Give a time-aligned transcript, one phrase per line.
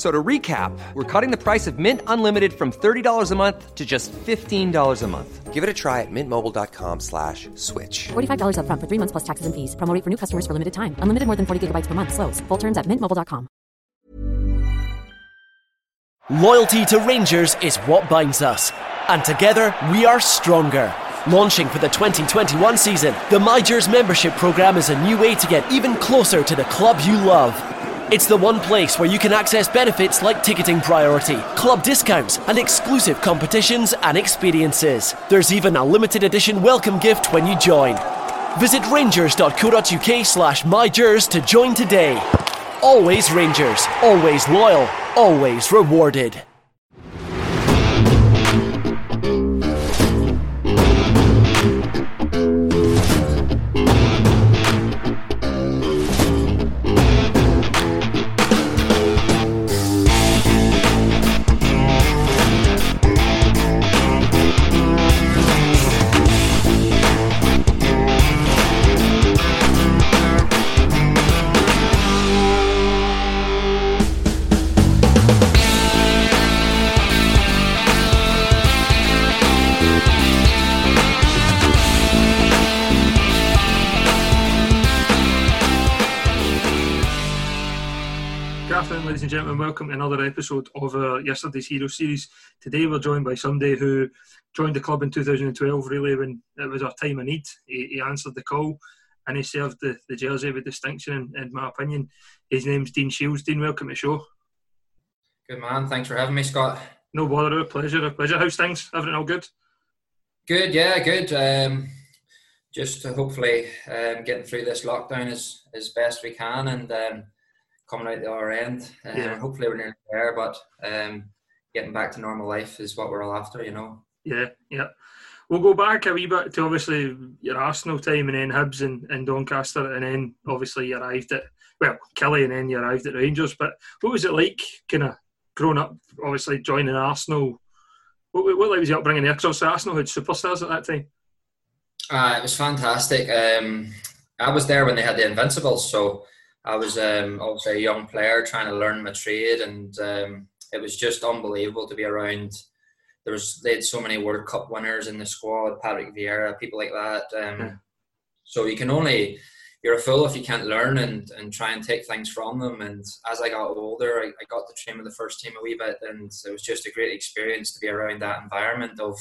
[0.00, 3.74] F- So to recap, we're cutting the price of Mint Unlimited from $30 a month
[3.74, 5.52] to just $15 a month.
[5.52, 8.08] Give it a try at mintmobile.com slash switch.
[8.08, 9.76] $45 upfront for three months plus taxes and fees.
[9.76, 10.94] Promo rate for new customers for limited time.
[11.02, 12.14] Unlimited more than 40 gigabytes per month.
[12.14, 12.40] Slows.
[12.48, 13.46] Full terms at mintmobile.com.
[16.30, 18.72] Loyalty to Rangers is what binds us.
[19.08, 20.94] And together, we are stronger.
[21.26, 25.70] Launching for the 2021 season, the MyGers membership program is a new way to get
[25.70, 27.52] even closer to the club you love.
[28.12, 32.58] It's the one place where you can access benefits like ticketing priority, club discounts, and
[32.58, 35.14] exclusive competitions and experiences.
[35.28, 37.96] There's even a limited edition welcome gift when you join.
[38.58, 42.20] Visit rangers.co.uk slash mygers to join today.
[42.82, 46.49] Always Rangers, always loyal, always rewarded.
[89.70, 92.28] Welcome to another episode of our Yesterday's Hero series.
[92.60, 94.08] Today we're joined by somebody who
[94.52, 97.44] joined the club in 2012, really, when it was our time of need.
[97.66, 98.80] He, he answered the call
[99.28, 102.08] and he served the, the jersey with distinction, in, in my opinion.
[102.50, 103.44] His name's Dean Shiels.
[103.44, 104.24] Dean, welcome to the show.
[105.48, 105.86] Good man.
[105.86, 106.80] Thanks for having me, Scott.
[107.14, 108.38] No bother, a pleasure, a pleasure.
[108.38, 108.90] How's things?
[108.92, 109.46] Everything all good?
[110.48, 111.32] Good, yeah, good.
[111.32, 111.90] Um,
[112.74, 117.24] just hopefully um, getting through this lockdown as, as best we can and um,
[117.90, 118.90] coming out the other end.
[119.04, 119.38] Um, Yeah.
[119.38, 120.56] Hopefully we're nearly there, but
[120.86, 121.24] um,
[121.74, 124.02] getting back to normal life is what we're all after, you know.
[124.24, 124.88] Yeah, yeah.
[125.48, 129.04] We'll go back a wee bit to obviously your Arsenal time and then Hibs and,
[129.10, 131.42] and Doncaster and then obviously you arrived at,
[131.80, 133.56] well, Killie and then you arrived at Rangers.
[133.58, 135.16] But what was it like kind of
[135.56, 137.60] growing up, obviously joining Arsenal?
[138.30, 139.34] What, what was the upbringing there?
[139.34, 141.06] Because Arsenal had superstars at that time.
[142.08, 143.28] Uh, it was fantastic.
[143.28, 143.92] Um,
[144.38, 146.24] I was there when they had the Invincibles, so
[146.64, 150.80] I was um, obviously a young player trying to learn my trade, and um, it
[150.80, 152.52] was just unbelievable to be around.
[153.24, 156.78] There was they had so many World Cup winners in the squad, Patrick Vieira, people
[156.78, 157.24] like that.
[157.42, 157.80] Um,
[158.44, 159.38] So you can only
[159.82, 162.82] you're a fool if you can't learn and, and try and take things from them.
[162.82, 165.62] And as I got older, I, I got to train with the first team a
[165.62, 169.16] wee bit, and it was just a great experience to be around that environment of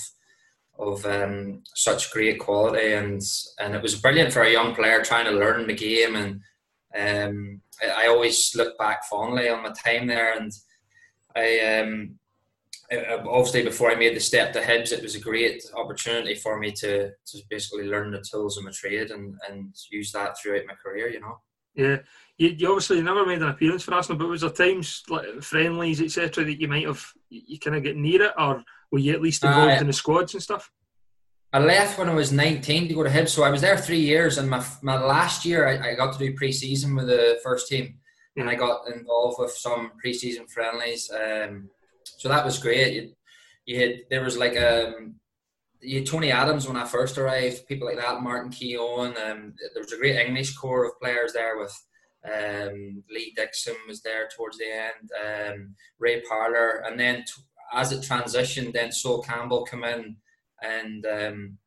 [0.77, 3.21] of um, such great quality, and
[3.59, 6.15] and it was brilliant for a young player trying to learn the game.
[6.15, 6.41] And
[6.97, 10.51] um, I, I always look back fondly on my time there, and
[11.35, 12.19] I um,
[12.91, 16.71] obviously before I made the step to Hibs, it was a great opportunity for me
[16.73, 20.73] to to basically learn the tools of my trade and and use that throughout my
[20.75, 21.09] career.
[21.09, 21.39] You know.
[21.75, 21.97] Yeah.
[22.37, 26.01] You, you obviously never made an appearance for Arsenal, but was there times like friendlies,
[26.01, 29.13] etc., that you might have you, you kind of get near it, or were you
[29.13, 30.71] at least involved Uh, in the squads and stuff?
[31.51, 33.99] I left when I was 19 to go to Hibs, so I was there three
[33.99, 34.37] years.
[34.37, 37.95] And my, my last year, I, I got to do pre-season with the first team,
[38.37, 41.09] and I got involved with some pre-season friendlies.
[41.09, 41.69] Um,
[42.03, 42.93] so that was great.
[42.93, 43.13] You,
[43.65, 45.15] you had there was like um
[45.81, 49.15] you had Tony Adams when I first arrived, people like that, Martin Keown.
[49.17, 51.73] Um, there was a great English core of players there with
[52.25, 57.41] um, Lee Dixon was there towards the end, um, Ray Parlour, and then t-
[57.73, 60.17] as it transitioned, then Sol Campbell come in,
[60.63, 61.57] and um,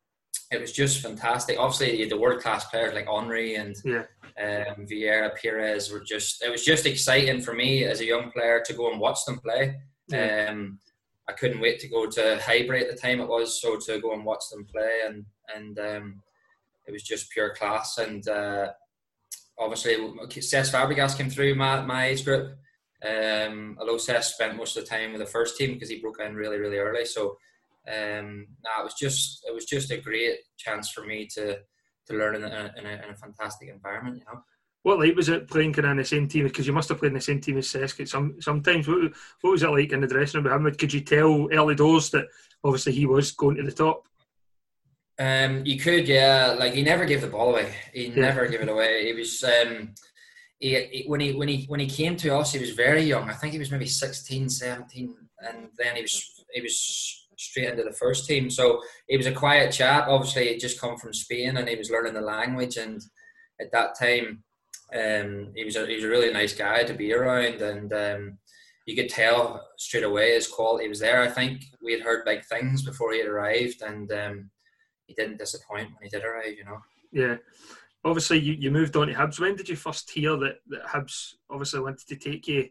[0.50, 1.58] it was just fantastic.
[1.58, 4.04] Obviously, the world class players like Henry and yeah.
[4.40, 6.42] um, Vieira, Pires were just.
[6.42, 9.38] It was just exciting for me as a young player to go and watch them
[9.38, 9.76] play.
[10.08, 10.48] Yeah.
[10.50, 10.78] Um,
[11.28, 14.12] I couldn't wait to go to Highbury at the time it was, so to go
[14.12, 15.24] and watch them play, and
[15.54, 16.22] and um,
[16.86, 17.98] it was just pure class.
[17.98, 18.72] And uh,
[19.58, 22.56] obviously, Cesc Fabregas came through my, my age group.
[23.04, 26.20] Um, although Cesc spent most of the time with the first team because he broke
[26.20, 27.04] in really, really early.
[27.04, 27.36] So,
[27.88, 31.58] um, nah, it was just it was just a great chance for me to
[32.06, 34.18] to learn in a, in a, in a fantastic environment.
[34.18, 34.40] You know.
[34.82, 36.44] What like was it playing kind of in the same team?
[36.44, 38.06] Because you must have played in the same team as Cesc.
[38.08, 40.78] Some sometimes what, what was it like in the dressing room with him?
[40.78, 42.26] Could you tell early doors that
[42.64, 44.06] obviously he was going to the top?
[45.18, 46.56] Um, you could, yeah.
[46.58, 47.72] Like he never gave the ball away.
[47.92, 48.22] He Yeah.
[48.22, 49.06] never gave it away.
[49.06, 49.94] He was um,
[50.58, 53.28] he, he- when he when he when he came to us, he was very young.
[53.28, 55.14] I think he was maybe 16, 17,
[55.46, 58.50] and then he was he was straight into the first team.
[58.50, 60.08] So he was a quiet chap.
[60.08, 62.76] Obviously, he'd just come from Spain and he was learning the language.
[62.76, 63.00] And
[63.60, 64.42] at that time,
[64.94, 68.38] um, he was a, he was a really nice guy to be around, and um,
[68.86, 71.22] you could tell straight away his quality was there.
[71.22, 74.50] I think we had heard big things before he had arrived, and um,
[75.06, 76.54] he didn't disappoint when he did arrive.
[76.58, 76.78] You know.
[77.10, 77.36] Yeah.
[78.04, 79.40] Obviously, you, you moved on to Hibs.
[79.40, 82.68] When did you first hear that, that Hibs obviously wanted to take you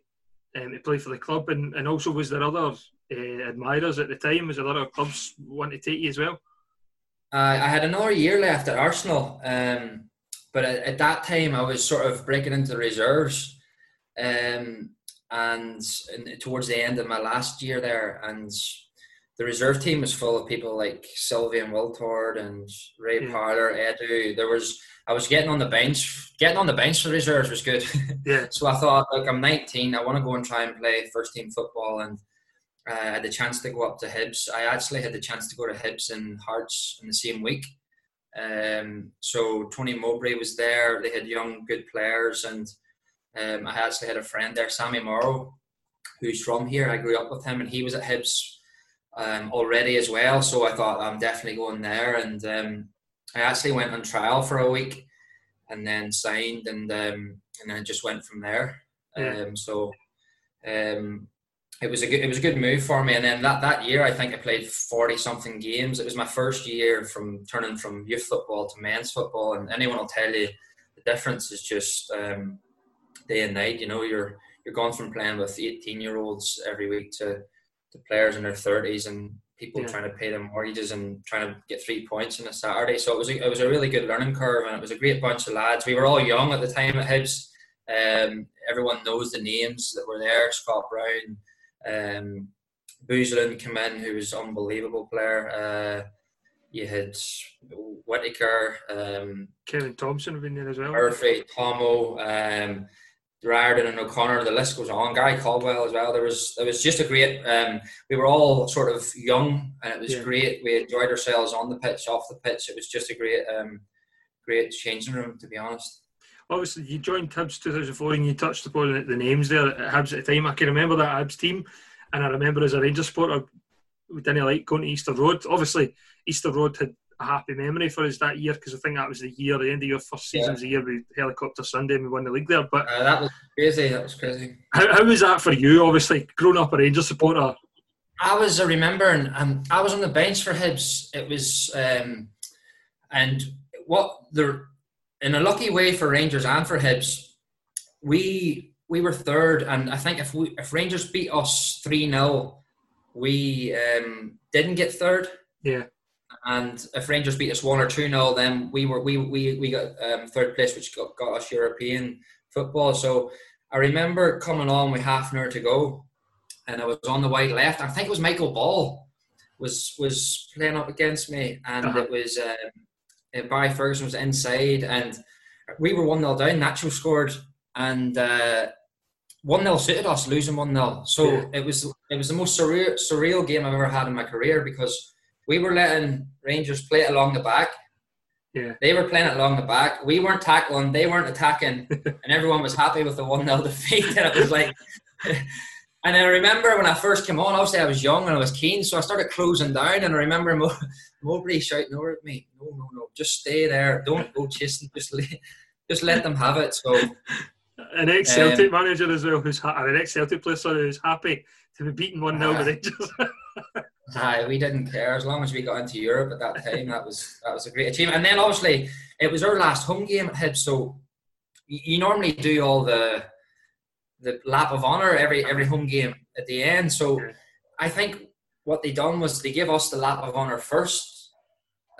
[0.55, 1.49] um, to play for the club?
[1.49, 2.75] And, and also, was there other
[3.11, 4.47] uh, admirers at the time?
[4.47, 6.39] Was there other clubs wanting to take you as well?
[7.31, 10.09] I I had another year left at Arsenal, um,
[10.53, 13.57] but at, at that time I was sort of breaking into the reserves,
[14.19, 14.89] um,
[15.31, 15.81] and,
[16.13, 18.51] and towards the end of my last year there, and
[19.37, 22.69] the reserve team was full of people like Sylvain Wiltord and
[22.99, 23.31] Ray Yeah.
[23.31, 24.35] Parlour, Edu.
[24.35, 26.33] There was I was getting on the bench.
[26.37, 27.83] Getting on the bench for the reserves was good.
[28.25, 28.45] Yeah.
[28.51, 29.95] so I thought, like, I'm 19.
[29.95, 32.19] I want to go and try and play first team football, and
[32.87, 34.49] I had the chance to go up to Hibs.
[34.53, 37.65] I actually had the chance to go to Hibs and Hearts in the same week.
[38.39, 41.01] Um, so Tony Mowbray was there.
[41.01, 42.67] They had young, good players, and
[43.39, 45.53] um, I actually had a friend there, Sammy Morrow,
[46.21, 46.89] who's from here.
[46.89, 48.39] I grew up with him, and he was at Hibs
[49.17, 50.41] um, already as well.
[50.41, 52.89] So I thought I'm definitely going there, and um,
[53.35, 55.05] I actually went on trial for a week,
[55.69, 58.81] and then signed, and um, and then just went from there.
[59.17, 59.41] Yeah.
[59.41, 59.91] Um, so
[60.65, 61.27] um,
[61.81, 63.15] it was a good it was a good move for me.
[63.15, 65.99] And then that, that year, I think I played forty something games.
[65.99, 69.97] It was my first year from turning from youth football to men's football, and anyone
[69.97, 70.47] will tell you
[70.95, 72.59] the difference is just um,
[73.27, 73.79] day and night.
[73.79, 77.39] You know, you're you're going from playing with eighteen year olds every week to
[77.91, 79.87] to players in their thirties and people Yeah.
[79.87, 82.97] trying to pay their mortgages and trying to get three points on a Saturday.
[82.97, 84.97] So it was a, it was a really good learning curve, and it was a
[84.97, 85.85] great bunch of lads.
[85.85, 87.47] We were all young at the time at Hibs.
[87.89, 90.51] Um, everyone knows the names that were there.
[90.51, 91.37] Scott Brown,
[91.87, 92.47] um,
[93.07, 95.49] Beuzelin came in, who was an unbelievable player.
[95.49, 96.09] Uh,
[96.71, 97.15] you had
[98.05, 100.91] Whittaker, um, Kevin Thomson have been there as well.
[100.91, 102.87] Murphy, Tomo, um,
[103.43, 104.43] Riordan, and O'Connor.
[104.43, 105.13] The list goes on.
[105.15, 106.13] Gary Caldwell as well.
[106.13, 107.43] There was there was just a great.
[107.43, 110.23] Um, we were all sort of young, and it was Yeah.
[110.23, 110.63] great.
[110.63, 112.69] We enjoyed ourselves on the pitch, off the pitch.
[112.69, 113.81] It was just a great, um,
[114.45, 116.00] great changing room, to be honest.
[116.51, 120.11] Obviously, you joined Hibs 2004 and you touched upon the- the names there at Hibs
[120.15, 120.45] at the time.
[120.45, 121.63] I can remember that Hibs team,
[122.11, 123.45] and I remember as a Rangers supporter,
[124.09, 125.45] we didn't like going to Easter Road.
[125.49, 125.95] Obviously,
[126.27, 129.21] Easter Road had a happy memory for us that year because I think that was
[129.21, 130.51] the year, the end of your first season Yeah.
[130.51, 132.63] was the year we helicopter Sunday and we won the league there.
[132.69, 133.87] But Uh, that was crazy.
[133.87, 134.57] That was crazy.
[134.73, 135.85] how, how was that for you?
[135.85, 137.55] Obviously, growing up a Rangers supporter.
[138.19, 141.15] I was uh, remembering, um, I was on the bench for Hibs.
[141.15, 142.27] It was, um,
[143.09, 143.41] and
[143.85, 144.65] what the
[145.21, 147.27] in a lucky way for Rangers and for Hibs,
[148.01, 152.57] we we were third, and I think if we if Rangers beat us three 0
[153.13, 155.27] we um, didn't get third.
[155.63, 155.83] Yeah.
[156.45, 159.71] And if Rangers beat us one or two 0 then we were we we, we
[159.71, 162.93] got um, third place, which got, got us European football.
[162.93, 163.31] So
[163.71, 166.05] I remember coming on with half an hour to go,
[166.67, 167.81] and I was on the wide left.
[167.81, 169.07] I think it was Michael Ball
[169.59, 171.99] was was playing up against me, and Uh-huh.
[171.99, 172.71] it was um,
[173.35, 175.17] Uh, Barry Ferguson was inside, and
[175.79, 176.59] we were one 0 down.
[176.59, 177.33] Nacho scored,
[177.75, 178.67] and uh,
[179.43, 181.45] one 0 suited us, losing one 0 So Yeah.
[181.53, 184.61] it was it was the most surreal surreal game I've ever had in my career
[184.63, 185.13] because
[185.47, 187.69] we were letting Rangers play it along the back.
[188.53, 188.73] Yeah.
[188.81, 190.05] They were playing it along the back.
[190.05, 190.91] We weren't tackling.
[190.91, 194.05] They weren't attacking, and everyone was happy with the one 0 defeat.
[194.17, 194.75] And it was like,
[196.03, 198.51] And I remember when I first came on, obviously I was young and I was
[198.51, 200.03] keen, so I started closing down.
[200.03, 200.57] And I remember
[201.23, 204.03] Mowbray shouting over at me, "No, no, no, just stay there.
[204.05, 204.89] Don't go chasing.
[204.95, 205.27] Just let,
[205.89, 206.95] just let them have it." So,
[207.95, 210.99] an ex Celtic um, manager as well, who's ha- an ex Celtic player, sorry, who's
[211.03, 211.45] happy
[211.77, 213.11] to be beaten one 0 uh, Rangers.
[214.15, 216.89] Aye, we didn't care as long as we got into Europe at that time.
[216.89, 218.17] That was that was a great achievement.
[218.17, 220.99] And then obviously it was our last home game at Hibs, so
[221.67, 223.23] you, you normally do all the
[224.19, 226.91] the lap of honour every every home game at the end.
[226.91, 227.19] So
[227.79, 228.27] I think
[228.63, 231.31] what they done was they gave us the lap of honour first,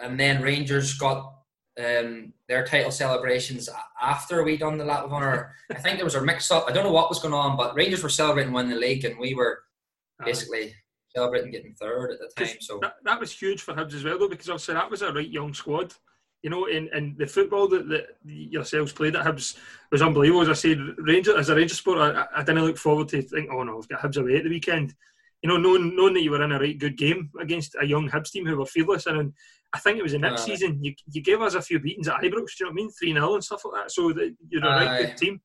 [0.02, 1.34] and then Rangers got
[1.80, 3.70] um, their title celebrations
[4.02, 5.54] after we done the lap of honour.
[5.72, 6.66] I think there was a mix up.
[6.68, 9.20] I don't know what was going on, but Rangers were celebrating winning the league, and
[9.20, 9.60] we were
[10.24, 10.74] basically
[11.16, 12.56] celebrating getting third at the time.
[12.60, 15.12] So that, that was huge for Hibs as well, though, because obviously that was a
[15.12, 15.94] right young squad.
[16.44, 19.58] You know, and, in the football that, that yourselves played at Hibs
[19.92, 20.42] was unbelievable.
[20.42, 23.50] As I said, Ranger as a Ranger sport, I, I didn't look forward to think,
[23.52, 24.96] oh no, we've got Hibs away at the weekend.
[25.42, 28.10] You know, knowing knowing that you were in a right good game against a young
[28.10, 29.34] Hibs team who were fearless, and,
[29.74, 32.18] I think it was the next season you, you gave us a few beatings at
[32.18, 32.24] Ibrox.
[32.24, 32.92] Do you know what I mean?
[32.92, 33.92] Three 0 and stuff like that.
[33.92, 35.42] So that you're a uh, right good team.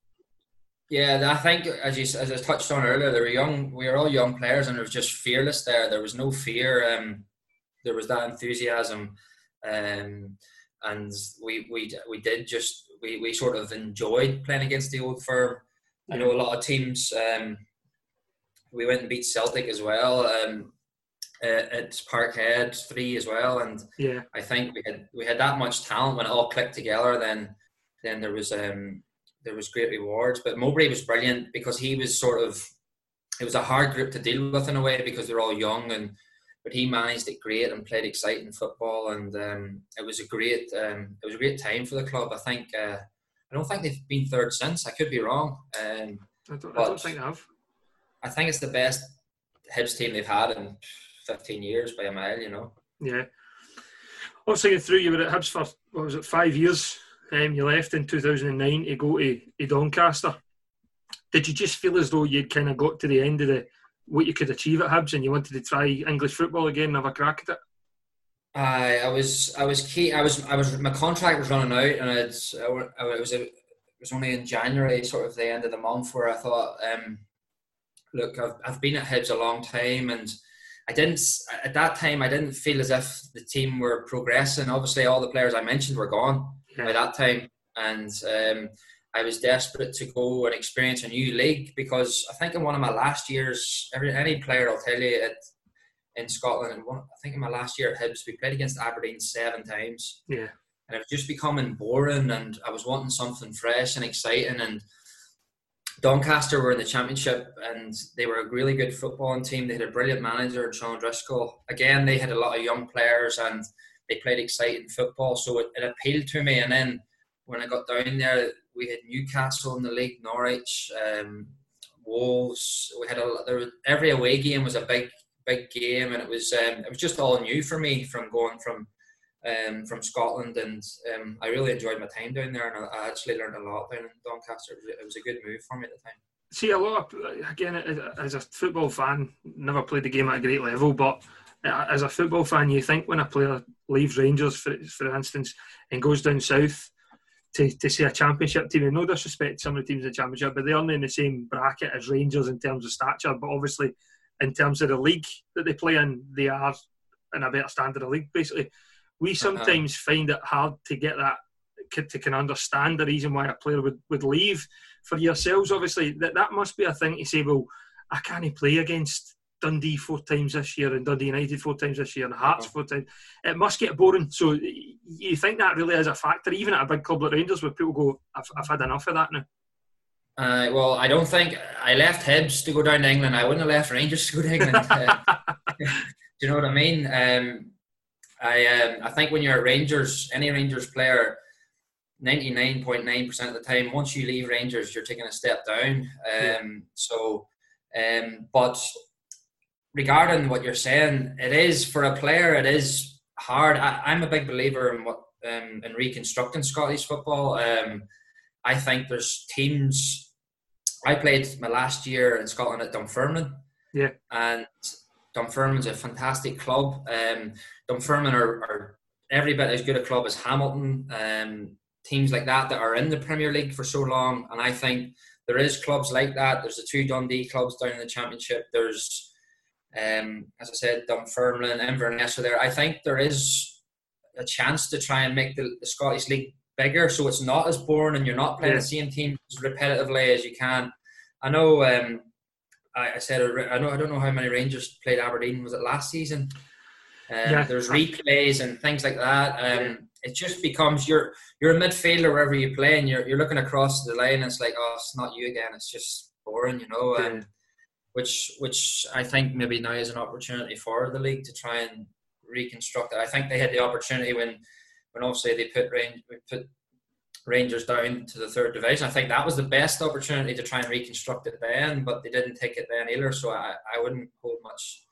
[0.91, 3.73] Yeah, I think as you as I touched on earlier, they were young.
[3.73, 5.91] We were all young players, and it was just fearless there.
[5.91, 6.97] There was no fear.
[6.97, 7.25] Um,
[7.85, 9.15] there was that enthusiasm,
[9.69, 10.37] um,
[10.85, 11.13] and
[11.43, 15.57] we we we did just we, we sort of enjoyed playing against the old firm.
[16.11, 17.13] I know a lot of teams.
[17.13, 17.59] Um,
[18.73, 20.27] we went and beat Celtic as well.
[20.27, 20.73] Um,
[21.43, 25.85] at Parkhead three as well, and yeah, I think we had we had that much
[25.85, 27.19] talent when it all clicked together.
[27.19, 27.55] Then
[28.03, 29.03] then there was um
[29.45, 30.41] there was great rewards.
[30.45, 32.63] But Mowbray was brilliant because he was sort of
[33.41, 35.93] it was a hard group to deal with in a way because they're all young
[35.93, 36.13] and
[36.65, 40.69] but he managed it great and played exciting football and um, it was a great
[40.75, 42.31] um, it was a great time for the club.
[42.33, 42.97] I think uh,
[43.51, 44.87] I don't think they've been third since.
[44.87, 45.59] I could be wrong.
[45.81, 46.19] Um,
[46.51, 47.41] I, don't, I don't think they have.
[48.23, 49.05] I think it's the best
[49.75, 50.77] Hibs team they've had in
[51.27, 52.39] 15 years by a mile.
[52.39, 52.73] You know.
[53.01, 53.25] Yeah.
[54.47, 56.99] Obviously, through you were at Hibs for what was it five years?
[57.33, 60.37] Um, you left in 2009 to go to, to Doncaster.
[61.33, 63.67] Did you just feel as though you'd kind of got to the end of the
[64.07, 66.97] what you could achieve at Hibs and you wanted to try English football again and
[66.97, 67.59] have a crack at it?
[68.55, 70.13] I I was I was key.
[70.13, 73.53] I was I was my contract was running out and it's it was a, it
[74.01, 77.19] was only in January, sort of the end of the month, where I thought, um,
[78.17, 80.29] look, I've I've been at Hibs a long time and.
[80.89, 81.19] I didn't
[81.65, 82.23] at that time.
[82.23, 84.71] I didn't feel as if the team were progressing.
[84.71, 86.85] Obviously, all the players I mentioned were gone yeah.
[86.85, 88.69] by that time, and um,
[89.13, 92.77] I was desperate to go and experience a new league because I think in one
[92.77, 95.37] of my last years, every any player will tell you it
[96.15, 98.79] in Scotland, and one, I think in my last year at Hibs, we played against
[98.79, 100.23] Aberdeen seven times.
[100.29, 100.51] Yeah,
[100.89, 104.81] and it was just becoming boring, and I was wanting something fresh and exciting, and.
[106.03, 109.67] Doncaster were in the championship and they were a really good footballing team.
[109.67, 111.63] They had a brilliant manager, Sean Driscoll.
[111.71, 113.65] Again, they had a lot of young players and
[114.09, 116.61] they played exciting football, so it, it appealed to me.
[116.61, 117.01] And then
[117.47, 121.47] when I got down there, we had Newcastle in the league, Norwich, um,
[122.05, 122.93] Wolves.
[123.01, 125.11] We had a there was, every away game was a big
[125.45, 128.59] big game, and it was um, it was just all new for me from going
[128.59, 128.87] from
[129.47, 130.83] um, from Scotland, and
[131.15, 134.01] um, I really enjoyed my time down there, and I, actually learned a lot down
[134.01, 134.75] in Doncaster.
[134.75, 136.19] It was, it was, a good move for me at the time.
[136.53, 137.77] See, a lot of again
[138.19, 141.23] as a football fan, never played the game at a great level, but
[141.65, 145.55] as a football fan, you think when a player leaves Rangers, for, for instance,
[145.91, 146.91] and goes down south
[147.55, 150.11] to, to see a championship team, and no disrespect to some of the teams in
[150.11, 153.35] the championship, but they're only in the same bracket as Rangers in terms of stature,
[153.41, 153.93] but obviously
[154.41, 155.25] in terms of the league
[155.55, 156.75] that they play in, they are
[157.35, 158.29] in a better standard of league.
[158.33, 158.71] Basically,
[159.21, 159.37] we uh-huh.
[159.37, 160.13] sometimes uh-huh.
[160.13, 161.37] find it hard to get that
[161.91, 164.67] kid to can understand the reason why a player would, would leave.
[165.05, 167.43] For yourselves, obviously, that that must be a thing to say.
[167.43, 167.67] Well,
[168.11, 172.17] I can't play against Dundee four times this year and Dundee United four times this
[172.17, 173.07] year and Hearts four times.
[173.45, 174.31] It must get boring.
[174.31, 177.63] So you think that really is a factor, even at a big club like Rangers,
[177.63, 179.45] where people go, "I've, I've had enough of that now."
[180.39, 183.35] Uh, well, I don't think I left Hibs to go down to England.
[183.35, 184.77] I wouldn't have left Rangers to go to England.
[184.77, 185.17] uh,
[185.79, 185.87] do
[186.43, 187.07] you know what I mean?
[187.07, 187.71] Um,
[188.41, 191.37] I um, I think when you're at Rangers, any Rangers player,
[192.21, 195.33] ninety nine point nine percent of the time, once you leave Rangers, you're taking a
[195.33, 195.91] step down.
[195.91, 196.61] Um, yeah.
[196.95, 197.49] So,
[197.97, 198.79] um, but
[199.95, 202.55] regarding what you're saying, it is for a player.
[202.55, 203.77] It is hard.
[203.79, 207.55] I, am a big believer in what um, in reconstructing Scottish football.
[207.55, 208.05] Um,
[208.65, 210.33] I think there's teams.
[211.07, 213.55] I played my last year in Scotland at Dunfermline.
[213.95, 214.67] Yeah, and
[215.35, 217.07] Dunfermline's a fantastic club.
[217.09, 217.55] Um,
[217.89, 218.99] Dunfermline are, are,
[219.31, 221.09] every bit as good a club as Hamilton.
[221.11, 224.73] Um, teams like that that are in the Premier League for so long, and I
[224.73, 225.15] think
[225.47, 226.63] there is clubs like that.
[226.63, 228.67] There's the two Dundee clubs down in the Championship.
[228.73, 229.33] There's,
[229.97, 232.61] um, as I said, Dunfermline, and Inverness are there.
[232.61, 233.81] I think there is
[234.37, 237.79] a chance to try and make the, the Scottish League bigger, so it's not as
[237.79, 238.81] boring, and you're not playing yeah.
[238.81, 240.93] the same teams repetitively as you can.
[241.43, 241.85] I know.
[241.85, 242.21] Um,
[242.95, 243.91] I, I said I know.
[243.91, 245.63] I don't know how many Rangers played Aberdeen.
[245.63, 246.49] Was it last season?
[247.31, 247.65] Um, yeah.
[247.65, 249.81] There's replays and things like that.
[249.81, 250.09] Um.
[250.23, 254.05] It just becomes you're you're a midfielder wherever you play, and you're you're looking across
[254.05, 255.71] the line, and it's like, oh, it's not you again.
[255.73, 257.17] It's just boring, you know.
[257.19, 257.41] Yeah.
[258.15, 262.07] which which I think maybe now is an opportunity for the league to try and
[262.49, 263.19] reconstruct it.
[263.19, 264.57] I think they had the opportunity when
[265.13, 266.69] when obviously they put Range, put
[267.47, 269.07] Rangers down to the third division.
[269.07, 272.31] I think that was the best opportunity to try and reconstruct it then, but they
[272.31, 273.31] didn't take it then either.
[273.33, 275.05] So I, I wouldn't hold much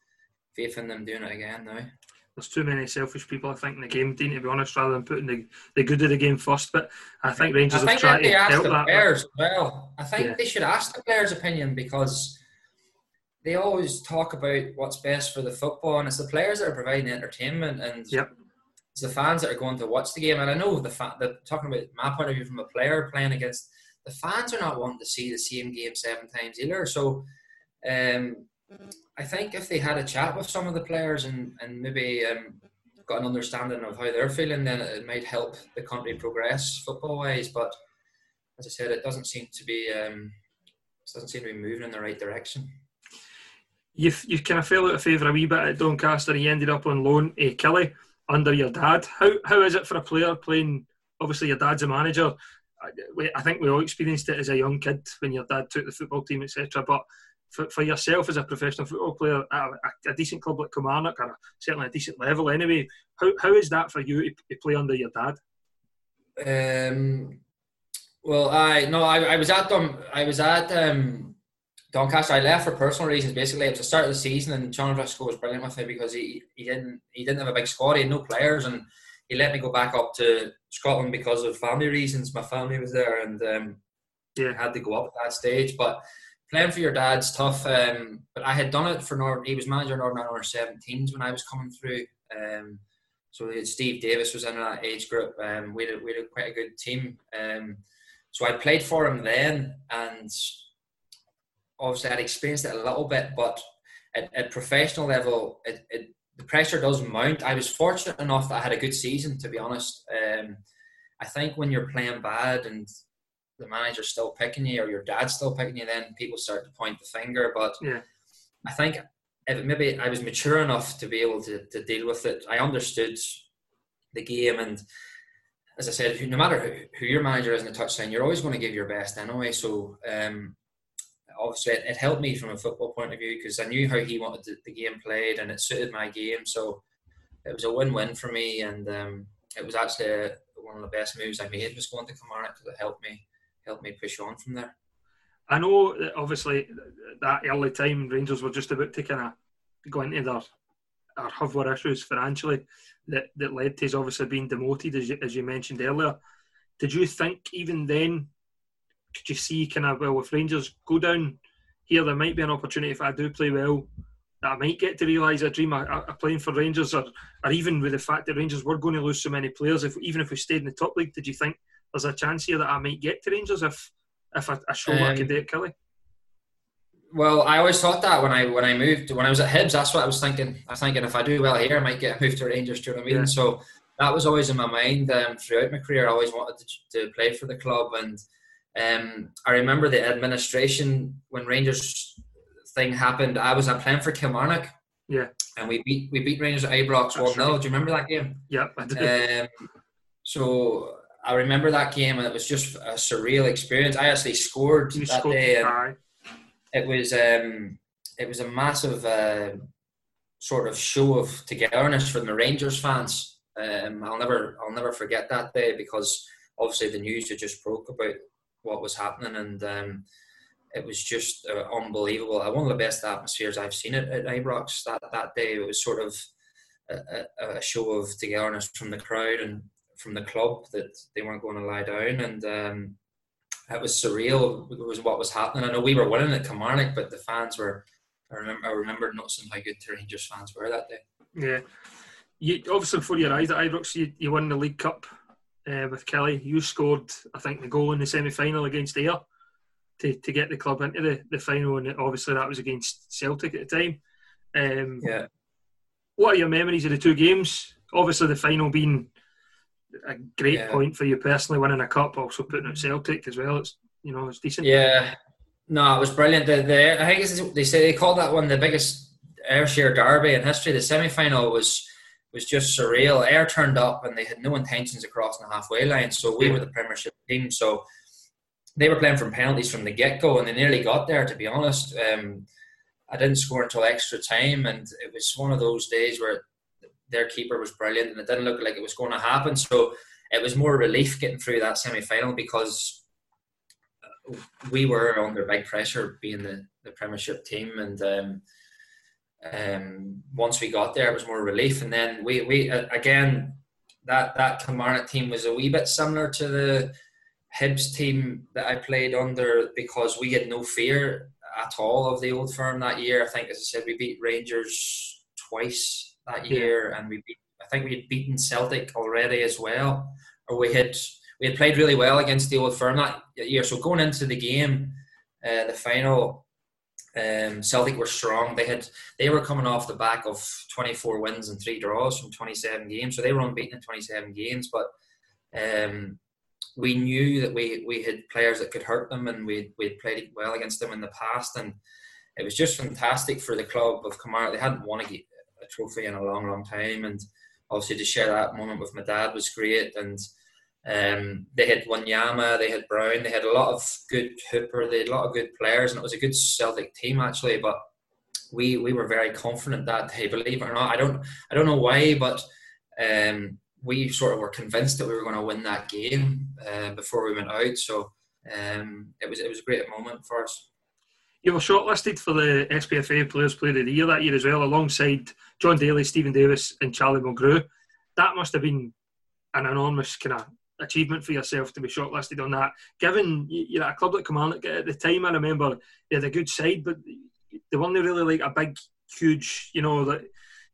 [0.56, 1.86] faith in them doing it again now
[2.36, 4.92] there's too many selfish people, I think, in the game, Dean, to be honest, rather
[4.92, 6.72] than putting the, the good of the game first.
[6.72, 6.90] But
[7.22, 8.86] I think Rangers I think have tried to help the that.
[8.86, 9.92] Players well.
[9.98, 10.34] I think yeah.
[10.36, 12.38] they should ask the players' opinion because
[13.44, 16.74] they always talk about what's best for the football, and it's the players that are
[16.74, 18.30] providing entertainment, and yep.
[18.90, 20.40] it's the fans that are going to watch the game.
[20.40, 23.10] And I know the fa- the talking about my point of view from a player
[23.12, 23.68] playing against
[24.04, 26.84] the fans are not wanting to see the same game seven times either.
[26.86, 27.24] So.
[27.88, 28.46] Um,
[29.16, 32.24] I think if they had a chat with some of the players and, and maybe
[32.26, 32.54] um,
[33.06, 37.18] got an understanding of how they're feeling, then it might help the country progress football
[37.18, 37.48] wise.
[37.48, 37.72] But
[38.58, 40.32] as I said, it doesn't seem to be um,
[41.12, 42.68] doesn't seem to be moving in the right direction.
[43.94, 46.34] You you kind of fell out of favour a wee bit at Doncaster.
[46.34, 47.92] He ended up on loan, a Killie,
[48.28, 49.06] under your dad.
[49.06, 50.86] How how is it for a player playing?
[51.20, 52.34] Obviously, your dad's a manager.
[53.34, 55.92] I think we all experienced it as a young kid when your dad took the
[55.92, 56.84] football team, etc.
[56.86, 57.00] But
[57.54, 59.68] for, for yourself as a professional football player at
[60.06, 63.68] a, a, decent club like Kilmarnock, or certainly a decent level anyway, how, how is
[63.70, 65.36] that for you to, to play under your dad?
[66.44, 67.40] Um,
[68.24, 69.98] well, I no, I, I was at them.
[70.12, 71.36] I was at um,
[71.92, 72.34] Doncaster.
[72.34, 73.34] I left for personal reasons.
[73.34, 75.84] Basically, it was the start of the season, and John Driscoll was brilliant with me
[75.84, 77.96] because he, he didn't he didn't have a big squad.
[77.96, 78.82] He had no players, and
[79.28, 82.34] he let me go back up to Scotland because of family reasons.
[82.34, 83.76] My family was there, and um,
[84.36, 85.76] yeah, I had to go up at that stage.
[85.76, 86.02] But
[86.54, 87.66] playing for your dad's tough.
[87.66, 89.44] Um, but I had done it for Northern.
[89.44, 92.06] He was manager of Northern Ireland under 17s when I was coming through.
[92.34, 92.78] Um,
[93.32, 95.34] so Steve Davis was in that age group.
[95.42, 97.18] Um, we had we had quite a good team.
[97.38, 97.78] Um,
[98.30, 100.30] so I played for him then, and
[101.80, 103.60] obviously I'd experienced it a little bit, but
[104.14, 107.42] at, at professional level, it, it, the pressure does mount.
[107.42, 110.04] I was fortunate enough that I had a good season, to be honest.
[110.10, 110.56] Um,
[111.20, 112.88] I think when you're playing bad and
[113.58, 116.70] the manager's still picking you or your dad's still picking you, then people start to
[116.72, 117.52] point the finger.
[117.54, 118.00] But yeah.
[118.66, 118.98] I think
[119.46, 122.58] if maybe I was mature enough to be able to, to deal with it, I
[122.58, 123.18] understood
[124.14, 124.58] the game.
[124.58, 124.82] And
[125.78, 128.40] as I said, no matter who, who your manager is in the touchline, you're always
[128.40, 129.52] going to give your best anyway.
[129.52, 130.56] So um,
[131.38, 133.98] obviously, it, it, helped me from a football point of view because I knew how
[133.98, 136.46] he wanted the, the, game played and it suited my game.
[136.46, 136.82] So
[137.44, 138.62] it was a win win for me.
[138.62, 142.06] And um, it was actually a, one of the best moves I made was going
[142.06, 143.26] to Kilmarnock because it helped me
[143.66, 144.76] helped me push on from there.
[145.48, 146.68] I know that obviously
[147.20, 149.32] that early time Rangers were just about to kind of
[149.90, 150.40] go into their
[151.16, 152.66] or have their issues financially
[153.08, 156.16] that, that led to us obviously being demoted as you, as you mentioned earlier.
[156.78, 158.28] Did you think even then
[159.14, 161.38] could you see kind of well if Rangers go down
[161.84, 163.86] here there might be an opportunity if I do play well
[164.42, 167.04] that I might get to realise a dream of, of playing for Rangers or,
[167.44, 169.96] or even with the fact that Rangers were going to lose so many players if
[169.98, 171.56] even if we stayed in the top league did you think
[171.94, 173.90] there's a chance here that I might get to Rangers if
[174.34, 175.72] if I, I show um, what I can do at Killie.
[177.14, 179.72] Well, I always thought that when I when I moved when I was at Hibs,
[179.72, 180.56] that's what I was thinking.
[180.68, 182.80] I was thinking if I do well here, I might get a move to Rangers.
[182.80, 183.20] Do you know what I mean?
[183.20, 183.26] Yeah.
[183.26, 183.62] So
[184.00, 186.08] that was always in my mind um, throughout my career.
[186.08, 188.18] I always wanted to, to play for the club, and
[188.80, 192.16] um, I remember the administration when Rangers
[192.74, 193.38] thing happened.
[193.38, 194.68] I was playing for Kilmarnock.
[195.08, 198.08] Yeah, and we beat we beat Rangers at Ibrox one 0 Do you remember that
[198.08, 198.34] game?
[198.48, 199.42] Yeah, I did.
[199.42, 199.68] Um,
[200.24, 203.96] so I remember that game and it was just a surreal experience.
[203.96, 205.62] I actually scored you that scored day.
[205.62, 205.96] And
[206.72, 207.78] it was um,
[208.18, 209.56] it was a massive uh,
[210.38, 213.38] sort of show of togetherness for the Rangers fans.
[213.60, 216.26] Um, I'll never I'll never forget that day because
[216.58, 218.14] obviously the news had just broke about
[218.62, 220.04] what was happening and um,
[220.74, 222.42] it was just uh, unbelievable.
[222.42, 225.54] Uh, one of the best atmospheres I've seen at, at Ibrox that that day.
[225.54, 226.14] It was sort of
[226.90, 229.62] a, a, a show of togetherness from the crowd and
[229.96, 232.94] from the club that they weren't going to lie down, and um,
[233.70, 234.70] it was surreal.
[234.70, 235.68] It was what was happening.
[235.68, 237.84] I know we were winning at Kilmarnock, but the fans were.
[238.32, 240.98] I remember, I remember not noticing how good the Rangers fans were that day.
[241.34, 241.60] Yeah,
[242.38, 245.06] you obviously before your eyes at Ibrox, you, you won the League Cup
[245.68, 246.44] uh, with Killie.
[246.44, 249.20] You scored, I think, the goal in the semi final against Ayr.
[250.00, 253.54] to, to get the club into the, the final, and obviously that was against Celtic
[253.54, 254.00] at the time.
[254.54, 255.26] Um, yeah.
[256.16, 257.74] What are your memories of the two games?
[257.92, 259.08] Obviously, the final being
[260.06, 260.70] a great yeah.
[260.70, 263.58] point for you personally, winning a cup, also putting out Celtic as well.
[263.58, 264.66] It's you know it's decent.
[264.66, 265.14] Yeah,
[265.68, 266.46] no, it was brilliant.
[266.46, 269.10] The, the I think they say they called that one the biggest
[269.48, 270.72] Ayrshire derby in history.
[270.72, 271.86] The semi final was
[272.32, 273.26] was just surreal.
[273.26, 276.50] Ayr turned up and they had no intentions of crossing the halfway line, so we
[276.50, 277.50] were the Premiership team.
[277.50, 277.84] So
[278.76, 281.24] they were playing from penalties from the get go, and they nearly got there.
[281.24, 282.46] To be honest, um,
[283.08, 286.42] I didn't score until extra time, and it was one of those days where
[287.14, 289.56] their keeper was brilliant, and it didn't look like it was going to happen.
[289.56, 289.94] So
[290.30, 293.04] it was more relief getting through that semi final because
[294.04, 294.36] uh,
[294.70, 298.42] we were under big pressure being the, the Premiership team, and um,
[299.52, 301.82] um, once we got there, it was more relief.
[301.82, 303.54] And then we we uh, again
[304.06, 306.94] that that Kilmarnock team was a wee bit similar to the
[307.58, 312.32] Hibs team that I played under because we had no fear at all of the
[312.32, 313.22] old firm that year.
[313.22, 317.38] I think, as I said, we beat Rangers twice that year, and we beat.
[317.62, 320.12] I think we had beaten Celtic already as well,
[320.48, 320.94] or we had
[321.40, 323.64] we had played really well against the old firm that year.
[323.64, 324.92] So going into the game,
[325.44, 326.46] uh, the final,
[327.16, 328.56] um, Celtic were strong.
[328.56, 332.30] They had they were coming off the back of 24 wins and three draws from
[332.30, 334.70] 27 games, so they were unbeaten in 27 games.
[334.72, 334.86] But
[335.56, 336.18] um,
[336.76, 340.30] we knew that we we had players that could hurt them, and we we'd played
[340.34, 341.74] well against them in the past, and
[342.36, 344.52] it was just fantastic for the club of Kamara.
[344.52, 345.26] They hadn't won a, a
[345.74, 347.20] trophy in a long, long time, and
[347.70, 350.18] obviously to share that moment with my dad was great, and.
[350.86, 354.98] Um, they had Wanyama, they had Brown, they had a lot of good Hooper, they
[354.98, 357.56] had a lot of good players, and it was a good Celtic team actually.
[357.56, 357.76] But
[358.52, 360.28] we we were very confident that day.
[360.28, 362.42] Believe it or not, I don't I don't know why, but
[363.02, 366.90] um, we sort of were convinced that we were going to win that game uh,
[366.94, 367.76] before we went out.
[367.76, 368.10] So
[368.52, 370.70] um, it was it was a great moment for us.
[371.42, 374.62] You were shortlisted for the SPFA Players Player of the Year that year as well,
[374.62, 377.64] alongside Jon Daly, Steven Davis, and Charlie Mulgrew.
[378.16, 378.92] That must have been
[379.54, 380.46] an enormous kind of
[380.80, 382.72] achievement for yourself to be shortlisted on that.
[383.00, 385.78] Given you're at a club like Kilmarnock at the time, I remember
[386.10, 386.96] they had a good side, but
[387.70, 388.76] they weren't really like a big,
[389.16, 390.24] huge, you know, that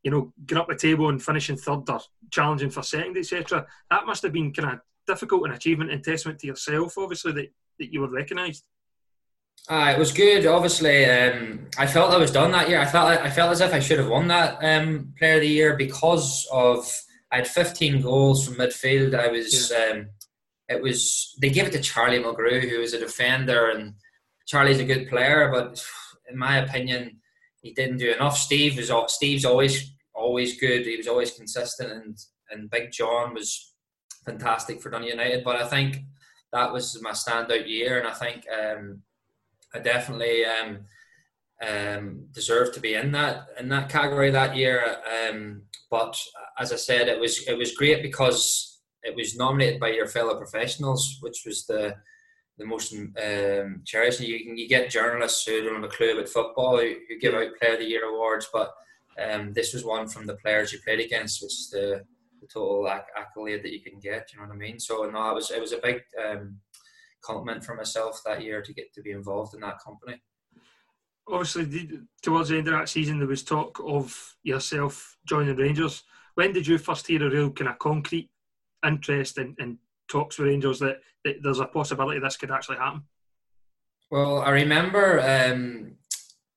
[0.03, 3.67] you know, getting up the table and finishing third or challenging for second, etc.
[3.91, 7.53] That must have been kind of difficult an achievement and testament to yourself, obviously, that,
[7.79, 8.65] that you were recognised.
[9.69, 10.47] Uh, it was good.
[10.47, 12.81] Obviously, um, I felt I was done that year.
[12.81, 15.49] I felt I felt as if I should have won that um, Player of the
[15.49, 16.91] Year because of
[17.31, 19.15] I had 15 goals from midfield.
[19.15, 19.93] I was yeah.
[19.93, 20.09] um,
[20.69, 23.95] it was they gave it to Charlie Mulgrew, who was a defender, and
[24.47, 25.85] Charlie's a good player, but
[26.29, 27.21] in my opinion,
[27.61, 28.37] he didn't do enough.
[28.37, 30.87] Steve was Steve's always always good.
[30.87, 32.19] He was always consistent, and
[32.51, 33.75] and Big John was
[34.25, 35.45] fantastic for Dundee United.
[35.45, 35.99] But I think
[36.53, 39.03] that was my standout year, and I think um,
[39.75, 40.79] I definitely um,
[41.67, 44.97] um, deserved to be in that in that category that year.
[45.29, 46.17] Um, but
[46.59, 50.37] as I said, it was it was great because it was nominated by your fellow
[50.37, 51.97] professionals, which was the
[52.59, 54.21] the most um, cherished.
[54.21, 57.35] You can you get journalists who don't have a clue about football who, who give
[57.35, 58.73] out Player of the Year awards, but
[59.19, 62.05] um, this was one from the players you played against, which is the,
[62.41, 64.31] the total acc- accolade that you can get.
[64.33, 64.79] You know what I mean?
[64.79, 66.59] So no, it was it was a big um,
[67.23, 70.21] compliment for myself that year to get to be involved in that company.
[71.29, 76.03] Obviously, towards the end of that season, there was talk of yourself joining Rangers.
[76.35, 78.31] When did you first hear a real kind of concrete
[78.87, 79.79] interest in, in
[80.09, 83.05] talks with Rangers that, that there's a possibility this could actually happen?
[84.11, 85.93] Well, I remember um,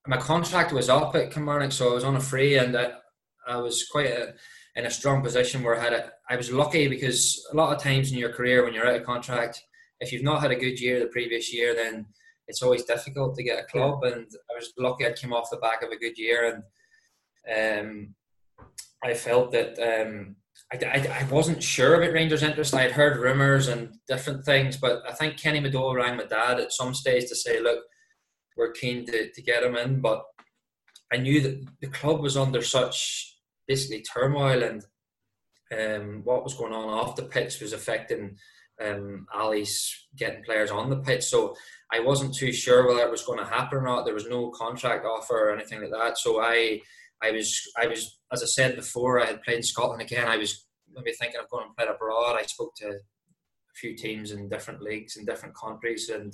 [0.08, 2.94] my contract was up at Kilmarnock, so I was on a free, and I,
[3.48, 4.34] I was quite a,
[4.76, 7.82] in a strong position where I had a, I was lucky because a lot of
[7.82, 9.62] times in your career when you're out of contract,
[10.04, 12.06] if you've not had a good year the previous year, then
[12.48, 14.04] it's always difficult to get a club.
[14.04, 16.64] And I was lucky I came off the back of a good year,
[17.48, 18.16] and um,
[19.04, 20.36] I felt that um,
[20.72, 22.74] I, I, I, wasn't sure about Rangers' interest.
[22.74, 26.60] I had heard rumours and different things, but I think Kenny McDowall rang my dad
[26.60, 27.80] at some stage to say, look,
[28.56, 30.00] we're keen to, to get him in.
[30.00, 30.24] But
[31.12, 33.38] I knew that the club was under such
[33.68, 34.84] basically turmoil and
[35.72, 38.38] um, what was going on off the pitch was affecting
[38.84, 41.24] um, Ali's getting players on the pitch.
[41.24, 41.56] So
[41.92, 44.06] I wasn't too sure whether it was going to happen or not.
[44.06, 46.18] There was no contract offer or anything like that.
[46.18, 46.82] So I
[47.24, 50.28] I was, I was, as I said before, I had played in Scotland again.
[50.28, 52.36] I was maybe thinking of going and play abroad.
[52.38, 56.34] I spoke to a few teams in different leagues in different countries, and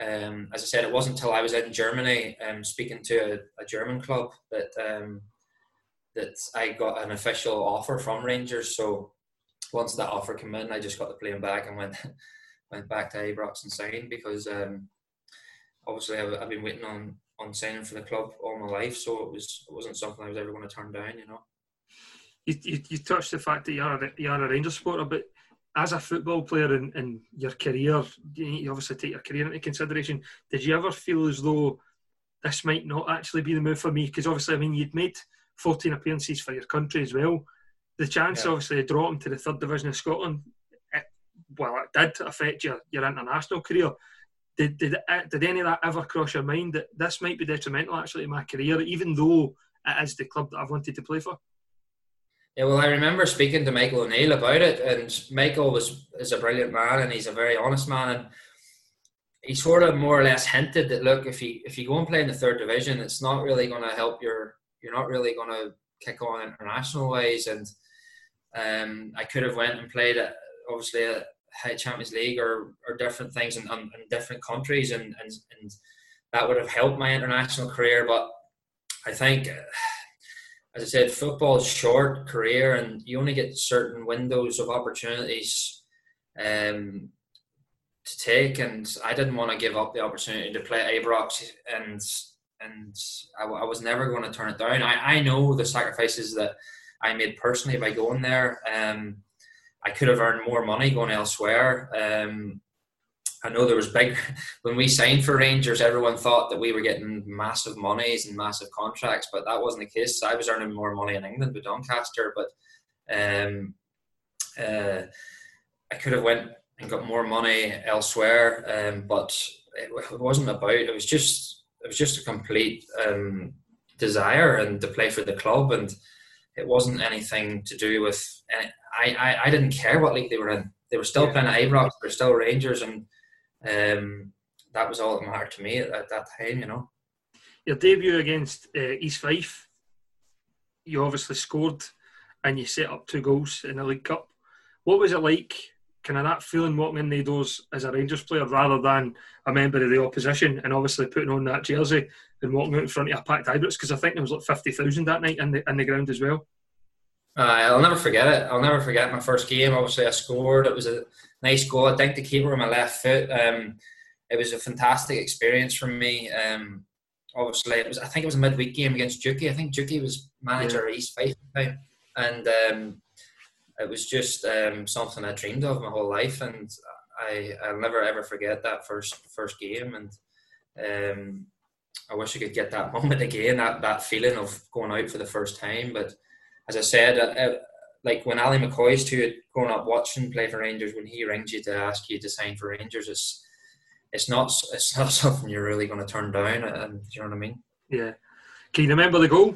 [0.00, 3.34] um, as I said, it wasn't until I was in Germany um, speaking to a,
[3.60, 5.22] a German club that um,
[6.14, 8.76] that I got an official offer from Rangers.
[8.76, 9.13] So
[9.72, 11.96] once that offer came in, I just got the plane back and went
[12.70, 14.88] went back to Ibrox and signed because um,
[15.86, 19.22] obviously I've, I've been waiting on on signing for the club all my life, so
[19.24, 21.18] it was it wasn't something I was ever going to turn down.
[21.18, 21.40] You know.
[22.46, 25.22] You, you, you touched the fact that you're a, you're a Rangers supporter, but
[25.76, 30.22] as a football player in, in your career, you obviously take your career into consideration.
[30.50, 31.80] Did you ever feel as though
[32.42, 34.06] this might not actually be the move for me?
[34.06, 35.16] Because obviously, I mean, you'd made
[35.56, 37.44] 14 appearances for your country as well.
[37.98, 38.50] The chance, yeah.
[38.50, 40.40] obviously, of dropping to the third division of Scotland,
[40.92, 41.04] it,
[41.58, 43.92] well, it did affect your, your international career.
[44.56, 47.44] Did, did, uh, did any of that ever cross your mind that this might be
[47.44, 49.54] detrimental actually to my career, even though
[49.86, 51.38] it is the club that I've wanted to play for?
[52.56, 56.38] Yeah, well, I remember speaking to Michael O'Neill about it, and Michael was is a
[56.38, 58.26] brilliant man, and he's a very honest man, and
[59.42, 62.06] he sort of more or less hinted that look, if you if you go and
[62.06, 65.34] play in the third division, it's not really going to help your, you're not really
[65.34, 67.66] going to kick on international ways, and
[68.54, 70.36] um, I could have went and played at,
[70.70, 75.02] obviously a high Champions League or or different things in, in, in different countries, and,
[75.02, 75.70] and and
[76.32, 78.28] that would have helped my international career, but
[79.06, 79.48] I think
[80.74, 85.82] as I said, football is short career, and you only get certain windows of opportunities
[86.38, 87.10] um,
[88.04, 88.58] to take.
[88.58, 92.00] And I didn't want to give up the opportunity to play at Ibrox, and
[92.60, 92.96] and
[93.38, 94.82] I, I, was never going to turn it down.
[94.82, 96.52] I, I know the sacrifices that
[97.02, 98.60] I made personally by going there.
[98.72, 99.18] Um,
[99.84, 101.90] I could have earned more money going elsewhere.
[101.94, 102.60] Um,
[103.44, 104.16] I know there was big
[104.62, 105.82] when we signed for Rangers.
[105.82, 110.00] Everyone thought that we were getting massive monies and massive contracts, but that wasn't the
[110.00, 110.22] case.
[110.22, 112.48] I was earning more money in England with Doncaster, but
[113.14, 113.74] um,
[114.58, 115.02] uh,
[115.92, 118.64] I could have went and got more money elsewhere.
[118.66, 119.38] Um, but
[119.76, 120.70] it, it, wasn't about.
[120.70, 123.52] It was just it was just a complete um,
[123.98, 125.94] desire and to play for the club, and
[126.56, 128.24] it wasn't anything to do with.
[128.96, 130.70] I, I, I didn't care what league they were in.
[130.90, 131.32] They were still yeah.
[131.32, 131.90] playing at Ibrox.
[132.00, 133.06] They were still Rangers, and
[133.68, 134.32] um,
[134.72, 136.90] that was all that mattered to me at, at, that time, you know.
[137.66, 139.68] Your debut against uh, East Fife,
[140.84, 141.82] you obviously scored
[142.42, 144.28] and you set up two goals in the League Cup.
[144.84, 145.54] What was it like,
[146.02, 149.14] kind of that feeling walking in the doors as a Rangers player rather than
[149.46, 152.08] a member of the opposition and obviously putting on that jersey
[152.44, 153.72] and walking out in front of a packed Ibrox?
[153.72, 156.20] Because I think there was like 50,000 that night in the, in the ground as
[156.20, 156.46] well.
[157.36, 158.48] Uh, I'll never forget it.
[158.50, 159.74] I'll never forget my first game.
[159.74, 160.66] Obviously, I scored.
[160.66, 161.04] It was a
[161.42, 161.86] nice goal.
[161.86, 163.28] I think the keeper with my left foot.
[163.30, 163.78] Um,
[164.30, 166.30] it was a fantastic experience for me.
[166.30, 166.84] Um,
[167.34, 167.98] obviously, it was.
[167.98, 169.50] I think it was a midweek game against Juki.
[169.50, 170.96] I think Juki was manager yeah.
[170.96, 171.78] East Fife time,
[172.16, 173.02] and um,
[173.78, 176.70] it was just um, something I dreamed of my whole life, and
[177.18, 180.12] I I'll never ever forget that first first game, and
[180.78, 181.46] um,
[182.10, 183.56] I wish I could get that moment again.
[183.56, 186.14] That that feeling of going out for the first time, but
[186.68, 187.58] as I said, uh, uh,
[188.04, 191.62] like when Ali to it, growing up watching play for Rangers, when he rings you
[191.64, 193.44] to ask you to sign for Rangers, it's
[194.12, 196.64] it's not it's not something you're really going to turn down.
[196.64, 197.62] And uh, do you know what I mean?
[197.88, 198.12] Yeah.
[198.72, 199.54] Can you remember the goal?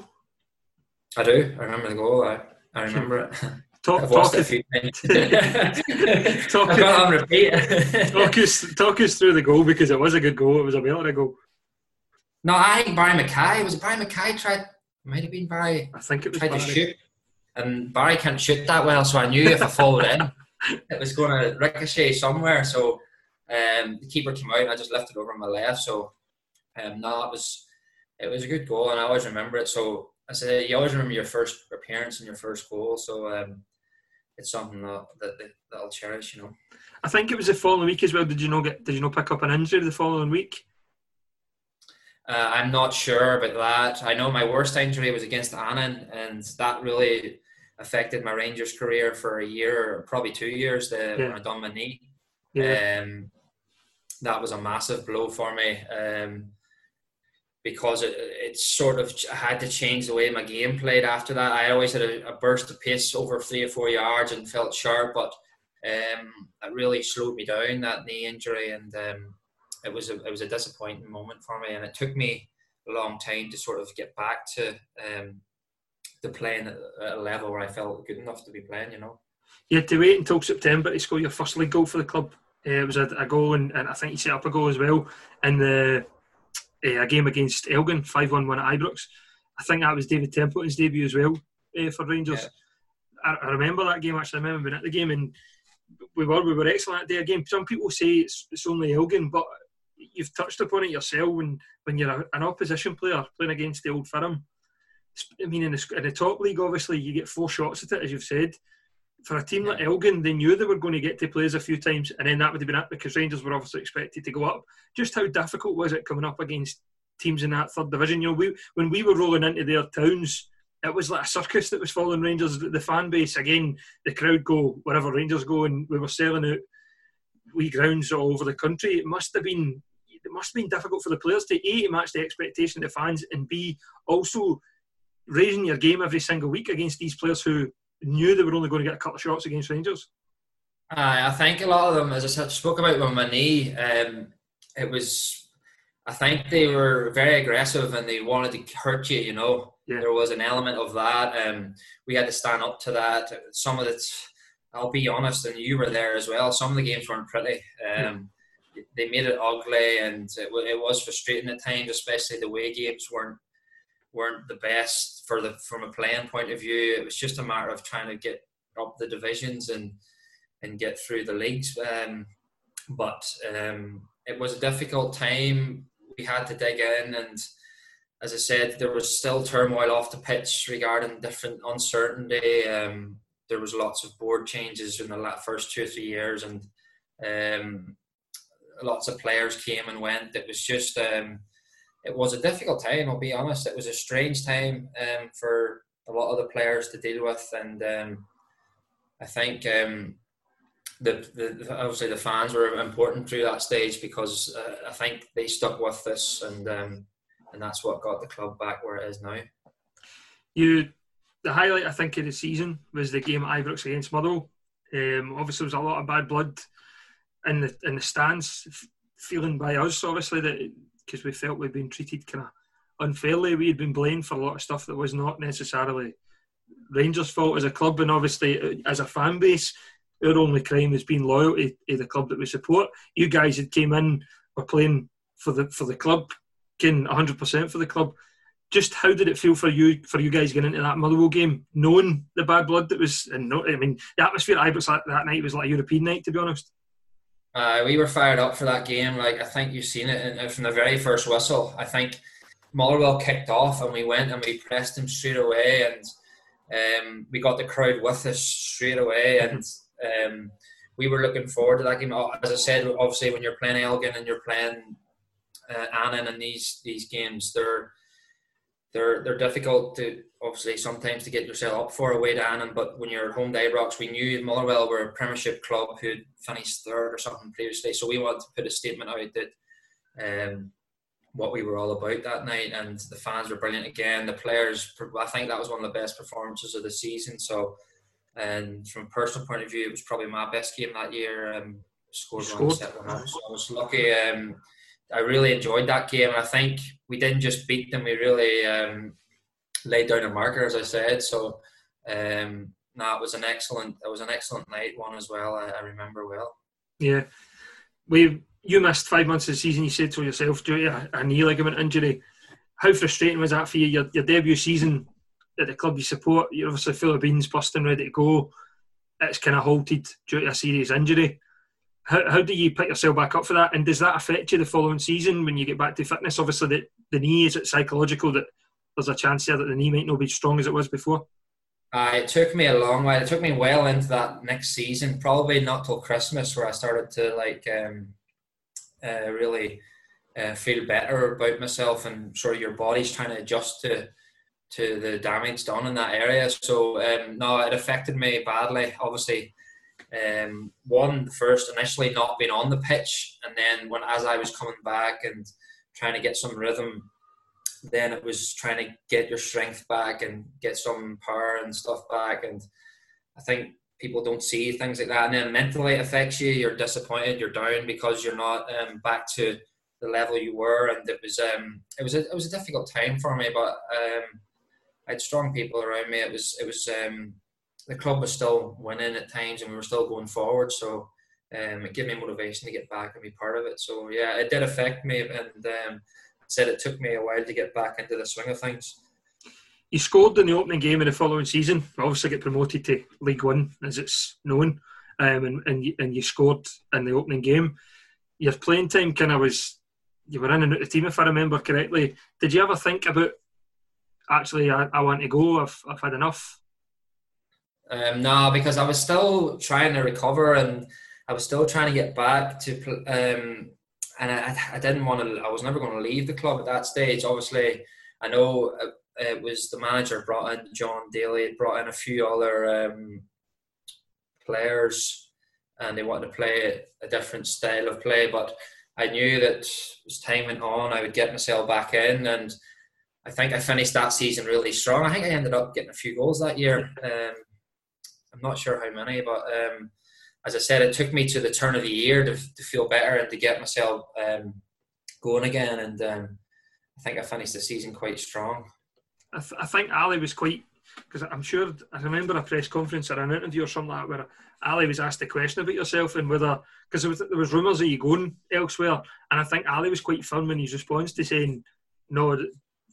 [1.16, 1.56] I do.
[1.58, 2.24] I remember the goal.
[2.24, 2.40] I,
[2.74, 3.32] I remember it.
[3.80, 4.50] Talk, I've talk, us,
[6.50, 6.68] talk,
[8.10, 10.58] talk, us, talk us through the goal because it was a good goal.
[10.58, 11.36] It was a better goal.
[12.48, 13.62] No, I think Barrie McKay.
[13.62, 14.64] Was it Barrie McKay tried
[15.04, 15.90] might have been Barrie.
[15.92, 16.62] I think it was tried Barrie.
[16.62, 16.96] to shoot,
[17.56, 20.32] and Barrie can't shoot that well, so I knew if I followed in,
[20.90, 22.64] it was going to ricochet somewhere.
[22.64, 23.02] So
[23.50, 25.80] um, the keeper came out, and I just left it over my left.
[25.80, 26.12] So
[26.82, 27.66] um, no, it was
[28.18, 29.68] it was a good goal, and I always remember it.
[29.68, 32.96] So I said you always remember your first appearance and your first goal.
[32.96, 33.62] So um,
[34.38, 36.34] it's something that, that, that I'll cherish.
[36.34, 36.50] You know.
[37.04, 38.24] I think it was the following week as well.
[38.24, 38.86] Did you know get?
[38.86, 40.64] Did you know pick up an injury the following week?
[42.28, 44.06] Uh, I'm not sure about that.
[44.06, 47.40] I know my worst injury was against Annan, and that really
[47.78, 50.90] affected my Rangers career for a year, or probably two years.
[50.90, 51.28] The, yeah.
[51.28, 52.02] When I done my knee,
[52.52, 53.00] yeah.
[53.02, 53.30] um,
[54.22, 56.50] that was a massive blow for me um,
[57.64, 61.32] because it, it sort of I had to change the way my game played after
[61.34, 61.52] that.
[61.52, 64.74] I always had a, a burst of pace over three or four yards and felt
[64.74, 65.32] sharp, but
[65.86, 66.28] um,
[66.62, 69.34] it really slowed me down that knee injury, and um,
[69.84, 72.48] it was a it was a disappointing moment for me, and it took me
[72.88, 75.40] a long time to sort of get back to um,
[76.22, 78.92] to playing at a level where I felt good enough to be playing.
[78.92, 79.20] You know.
[79.70, 82.32] You had to wait until September to score your first league goal for the club.
[82.66, 84.68] Uh, it was a, a goal, and, and, I think you set up a goal
[84.68, 85.06] as well
[85.44, 86.04] in the
[86.84, 89.02] uh, a game against Elgin, five one one at Ibrox.
[89.58, 91.38] I think that was David Templeton's debut as well
[91.78, 92.42] uh, for Rangers.
[92.42, 92.48] Yeah.
[93.24, 94.40] I, I, remember that game actually.
[94.40, 95.34] I remember being at the game and
[96.16, 97.20] we were we were excellent that day.
[97.20, 99.44] Again, some people say it's, it's only Elgin, but
[100.18, 103.90] you've touched upon it yourself when when you're a, an opposition player playing against the
[103.90, 104.44] old firm.
[105.42, 108.04] I mean, in the, in the top league, obviously you get four shots at it,
[108.04, 108.52] as you've said.
[109.24, 111.60] for a team like Elgin, they knew they were going to get to plays a
[111.60, 114.32] few times, and then that would have been it because Rangers were obviously expected to
[114.32, 114.62] go up.
[114.96, 116.80] Just how difficult was it coming up against
[117.20, 118.22] teams in that third division?
[118.22, 120.48] You know, we when we were rolling into their towns,
[120.84, 122.58] it was like a circus that was following Rangers.
[122.58, 126.58] The fan base again, the crowd go wherever Rangers go, and we were selling out
[127.54, 128.94] wee grounds all over the country.
[128.94, 129.82] It must have been
[130.28, 132.90] it must have been difficult for the players to a to match the expectation of
[132.90, 134.60] the fans, and b also
[135.26, 137.56] raising your game every single week against these players who
[138.02, 140.08] knew they were only going to get a couple of shots against Rangers.
[140.90, 143.74] Uh, I think a lot of them, as I said, spoke about with my knee,
[143.76, 144.28] um,
[144.76, 145.50] it was,
[146.06, 149.74] I think they were very aggressive and they wanted to hurt you, you know.
[149.86, 150.00] Yeah.
[150.00, 151.46] There was an element of that.
[151.46, 151.74] Um,
[152.06, 153.30] we had to stand up to that.
[153.52, 154.00] Some of it,
[154.72, 157.60] I'll be honest, and you were there as well, some of the games weren't pretty.
[157.86, 158.14] Um, yeah.
[158.96, 163.08] They made it ugly and it, it was frustrating at times, especially the way games
[163.12, 163.38] weren't
[164.12, 166.96] weren't the best for the from a playing point of view.
[166.98, 168.40] It was just a matter of trying to get
[168.80, 169.92] up the divisions and
[170.62, 171.76] and get through the leagues.
[171.78, 172.26] Um,
[172.88, 173.22] but
[173.54, 175.86] um, it was a difficult time.
[176.16, 177.38] We had to dig in, and
[178.22, 182.66] as I said, there was still turmoil off the pitch regarding different uncertainty.
[182.66, 183.16] Um,
[183.48, 186.66] there was lots of board changes in the first two or three years, and
[187.24, 187.96] um,
[188.82, 190.34] lots of players came and went.
[190.34, 191.40] It was just um,
[192.04, 193.08] it was a difficult time.
[193.08, 193.66] I'll be honest.
[193.66, 197.46] It was a strange time um, for a lot of the players to deal with,
[197.52, 198.24] and um,
[199.20, 200.14] I think um,
[201.00, 205.46] the, the, obviously the fans were important through that stage because uh, I think they
[205.46, 207.06] stuck with this, and um,
[207.52, 209.38] and that's what got the club back where it is now.
[210.54, 210.88] You,
[211.44, 214.50] the highlight I think of the season was the game at Ibrox against Motherwell.
[214.92, 216.58] Um, obviously, there was a lot of bad blood
[217.46, 220.72] in the in the stands, feeling by us obviously that
[221.04, 222.50] because we felt we'd been treated kind of
[223.00, 223.54] unfairly.
[223.54, 226.14] We had been blamed for a lot of stuff that was not necessarily
[226.90, 229.72] Rangers' fault as a club, and obviously uh, as a fan base,
[230.24, 232.88] our only crime has been loyalty to the club that we support.
[233.14, 234.24] You guys had came in,
[234.56, 236.32] were playing for the for the club,
[236.78, 238.14] getting 100% for the club.
[238.70, 241.66] Just how did it feel for you for you guys getting into that Motherwell game,
[241.74, 245.02] knowing the bad blood that was, and no, I mean the atmosphere at Ibrox that,
[245.06, 246.70] that night was like a European night, to be honest.
[247.58, 249.16] Uh, we were fired up for that game.
[249.16, 251.74] Like I think you've seen it in, from the very first whistle.
[251.76, 252.20] I think
[252.72, 256.04] Motherwell kicked off and we went and we pressed them straight away and
[257.08, 259.64] um, we got the crowd with us straight away and
[260.06, 260.52] um,
[260.96, 262.12] we were looking forward to that game.
[262.12, 264.94] As I said, obviously when you're playing Elgin and you're playing
[265.68, 267.92] uh, Annan and these these games, they're
[268.92, 272.70] they're they're difficult to obviously sometimes to get yourself up for away to Annan.
[272.74, 276.84] But when you're home to Ibrox, we knew Motherwell were a Premiership club who'd finished
[276.84, 280.72] third or something previously, so we wanted to put a statement out that um,
[281.32, 284.26] what we were all about that night, and the fans were brilliant again.
[284.26, 287.38] The players, I think that was one of the best performances of the season.
[287.38, 287.76] So,
[288.36, 291.54] and from a personal point of view, it was probably my best game that year.
[291.54, 292.68] Um, scored, scored.
[292.68, 294.12] one, set one up, so I was lucky.
[294.12, 294.56] Um,
[295.12, 296.30] I really enjoyed that game.
[296.36, 299.14] I think we didn't just beat them; we really um,
[299.84, 301.22] laid down a marker, as I said.
[301.22, 301.60] So,
[302.08, 303.96] um, no, it was an excellent.
[304.04, 305.54] It was an excellent night one as well.
[305.54, 306.54] I, I remember well.
[306.98, 307.24] Yeah,
[308.06, 309.84] we you missed five months of the season.
[309.84, 312.22] You said to yourself due to a, knee ligament injury.
[312.76, 313.86] How frustrating was that for you?
[313.86, 315.06] Your, your debut season
[315.58, 318.50] at the club you support, you're obviously full of beans, busting, ready to go.
[319.20, 321.40] It's kind of halted due to a serious injury
[322.08, 323.74] how, how do you pick yourself back up for that?
[323.74, 326.38] And does that affect you the following season when you get back to fitness?
[326.38, 328.46] Obviously, the, the knee is it psychological that
[328.96, 330.88] there's a chance there that the knee might not be as strong as it was
[330.88, 331.26] before.
[331.92, 333.20] Uh, it took me a long while.
[333.20, 337.10] It took me well into that next season, probably not till Christmas, where I started
[337.12, 338.08] to like um,
[339.04, 339.82] uh, really
[340.34, 344.08] uh, feel better about myself, and sort of your body's trying to adjust to
[344.70, 346.48] to the damage done in that area.
[346.48, 348.94] So um, no, it affected me badly.
[348.98, 349.54] Obviously,
[350.12, 354.56] um, one first initially not being on the pitch, and then when as I was
[354.56, 355.46] coming back and
[355.94, 357.10] trying to get some rhythm,
[357.90, 362.00] then it was trying to get your strength back and get some power and stuff
[362.10, 362.44] back.
[362.44, 362.62] And
[363.36, 366.52] I think people don't see things like that, and then mentally it affects you.
[366.52, 369.58] You're disappointed, you're down because you're not um, back to
[370.00, 372.90] the level you were, and it was um, it was a, it was a difficult
[372.94, 374.24] time for me, but um,
[375.06, 376.18] I had strong people around me.
[376.20, 377.34] It was it was um,
[377.88, 380.70] the club was still winning at times and we were still going forward.
[380.70, 381.08] So
[381.54, 383.80] um, it gave me motivation to get back and be part of it.
[383.80, 386.02] So yeah, it did affect me, and um,
[386.46, 389.00] said it took me a while to get back into the swing of things.
[389.90, 391.82] You scored in the opening game of the following season.
[391.98, 394.80] Obviously, get promoted to League One as it's known,
[395.18, 397.76] um, and and you, and you scored in the opening game.
[398.38, 399.80] Your playing time kind of was
[400.28, 402.16] you were in and out of the team if I remember correctly.
[402.40, 403.30] Did you ever think about
[404.28, 405.60] actually I, I want to go?
[405.60, 406.60] I've I've had enough.
[407.90, 410.86] Um, no, because I was still trying to recover and
[411.28, 413.70] I was still trying to get back to, um,
[414.18, 415.42] and I, I didn't want to.
[415.42, 417.24] I was never going to leave the club at that stage.
[417.24, 417.82] Obviously,
[418.20, 418.74] I know
[419.16, 423.22] it was the manager brought in Jon Daly, brought in a few other um,
[424.44, 425.30] players,
[425.80, 428.30] and they wanted to play a different style of play.
[428.30, 428.56] But
[428.96, 429.66] I knew that
[430.06, 432.52] as time went on, I would get myself back in, and
[433.26, 435.04] I think I finished that season really strong.
[435.04, 436.90] I think I ended up getting a few goals that year.
[437.02, 437.34] Um,
[438.42, 439.90] I'm not sure how many, but um,
[440.46, 442.88] as I said, it took me to the turn of the year to, to feel
[442.88, 444.54] better and to get myself um,
[445.22, 445.80] going again.
[445.80, 446.38] And um,
[446.98, 448.64] I think I finished the season quite strong.
[449.32, 450.62] I, th- I think Ali was quite
[451.06, 454.08] because I'm sure I remember a press conference or an interview or something like that
[454.08, 454.26] where
[454.62, 456.58] Ali was asked a question about yourself and whether
[456.90, 460.24] because there was, was rumours of you going elsewhere, and I think Ali was quite
[460.24, 461.62] firm in his response to saying,
[462.10, 462.36] "No,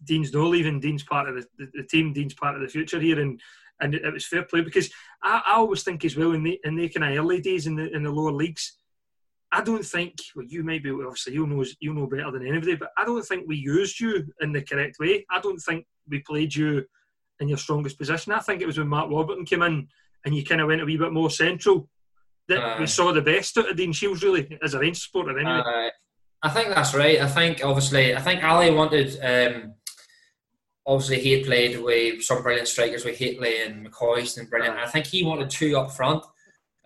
[0.04, 0.80] Dean's no leaving.
[0.80, 2.14] Dean's part of the, the, the, team.
[2.14, 3.42] Dean's part of the future here, and
[3.82, 4.90] and it, was fair play because
[5.22, 7.76] I, I always think as well in the in the kind of early days in
[7.76, 8.78] the in the lower leagues,
[9.52, 12.92] I don't think well you maybe obviously you know you know better than anybody, but
[12.98, 15.26] I don't think we used you in the correct way.
[15.30, 16.86] I don't think we played you
[17.40, 18.32] in your strongest position.
[18.32, 19.88] I think it was when Mark Warburton came in
[20.26, 21.90] and you kind of went a wee bit more central
[22.48, 25.38] that uh, we saw the best out of Dean Shiels really as a range supporter
[25.38, 25.62] anyway.
[25.66, 25.90] Uh,
[26.42, 27.20] I think that's right.
[27.20, 29.18] I think obviously I think Ali wanted.
[29.22, 29.75] Um,
[30.86, 34.78] obviously, he had played with some brilliant strikers with Hateley and McCoist and brilliant.
[34.78, 36.24] I think he wanted two up front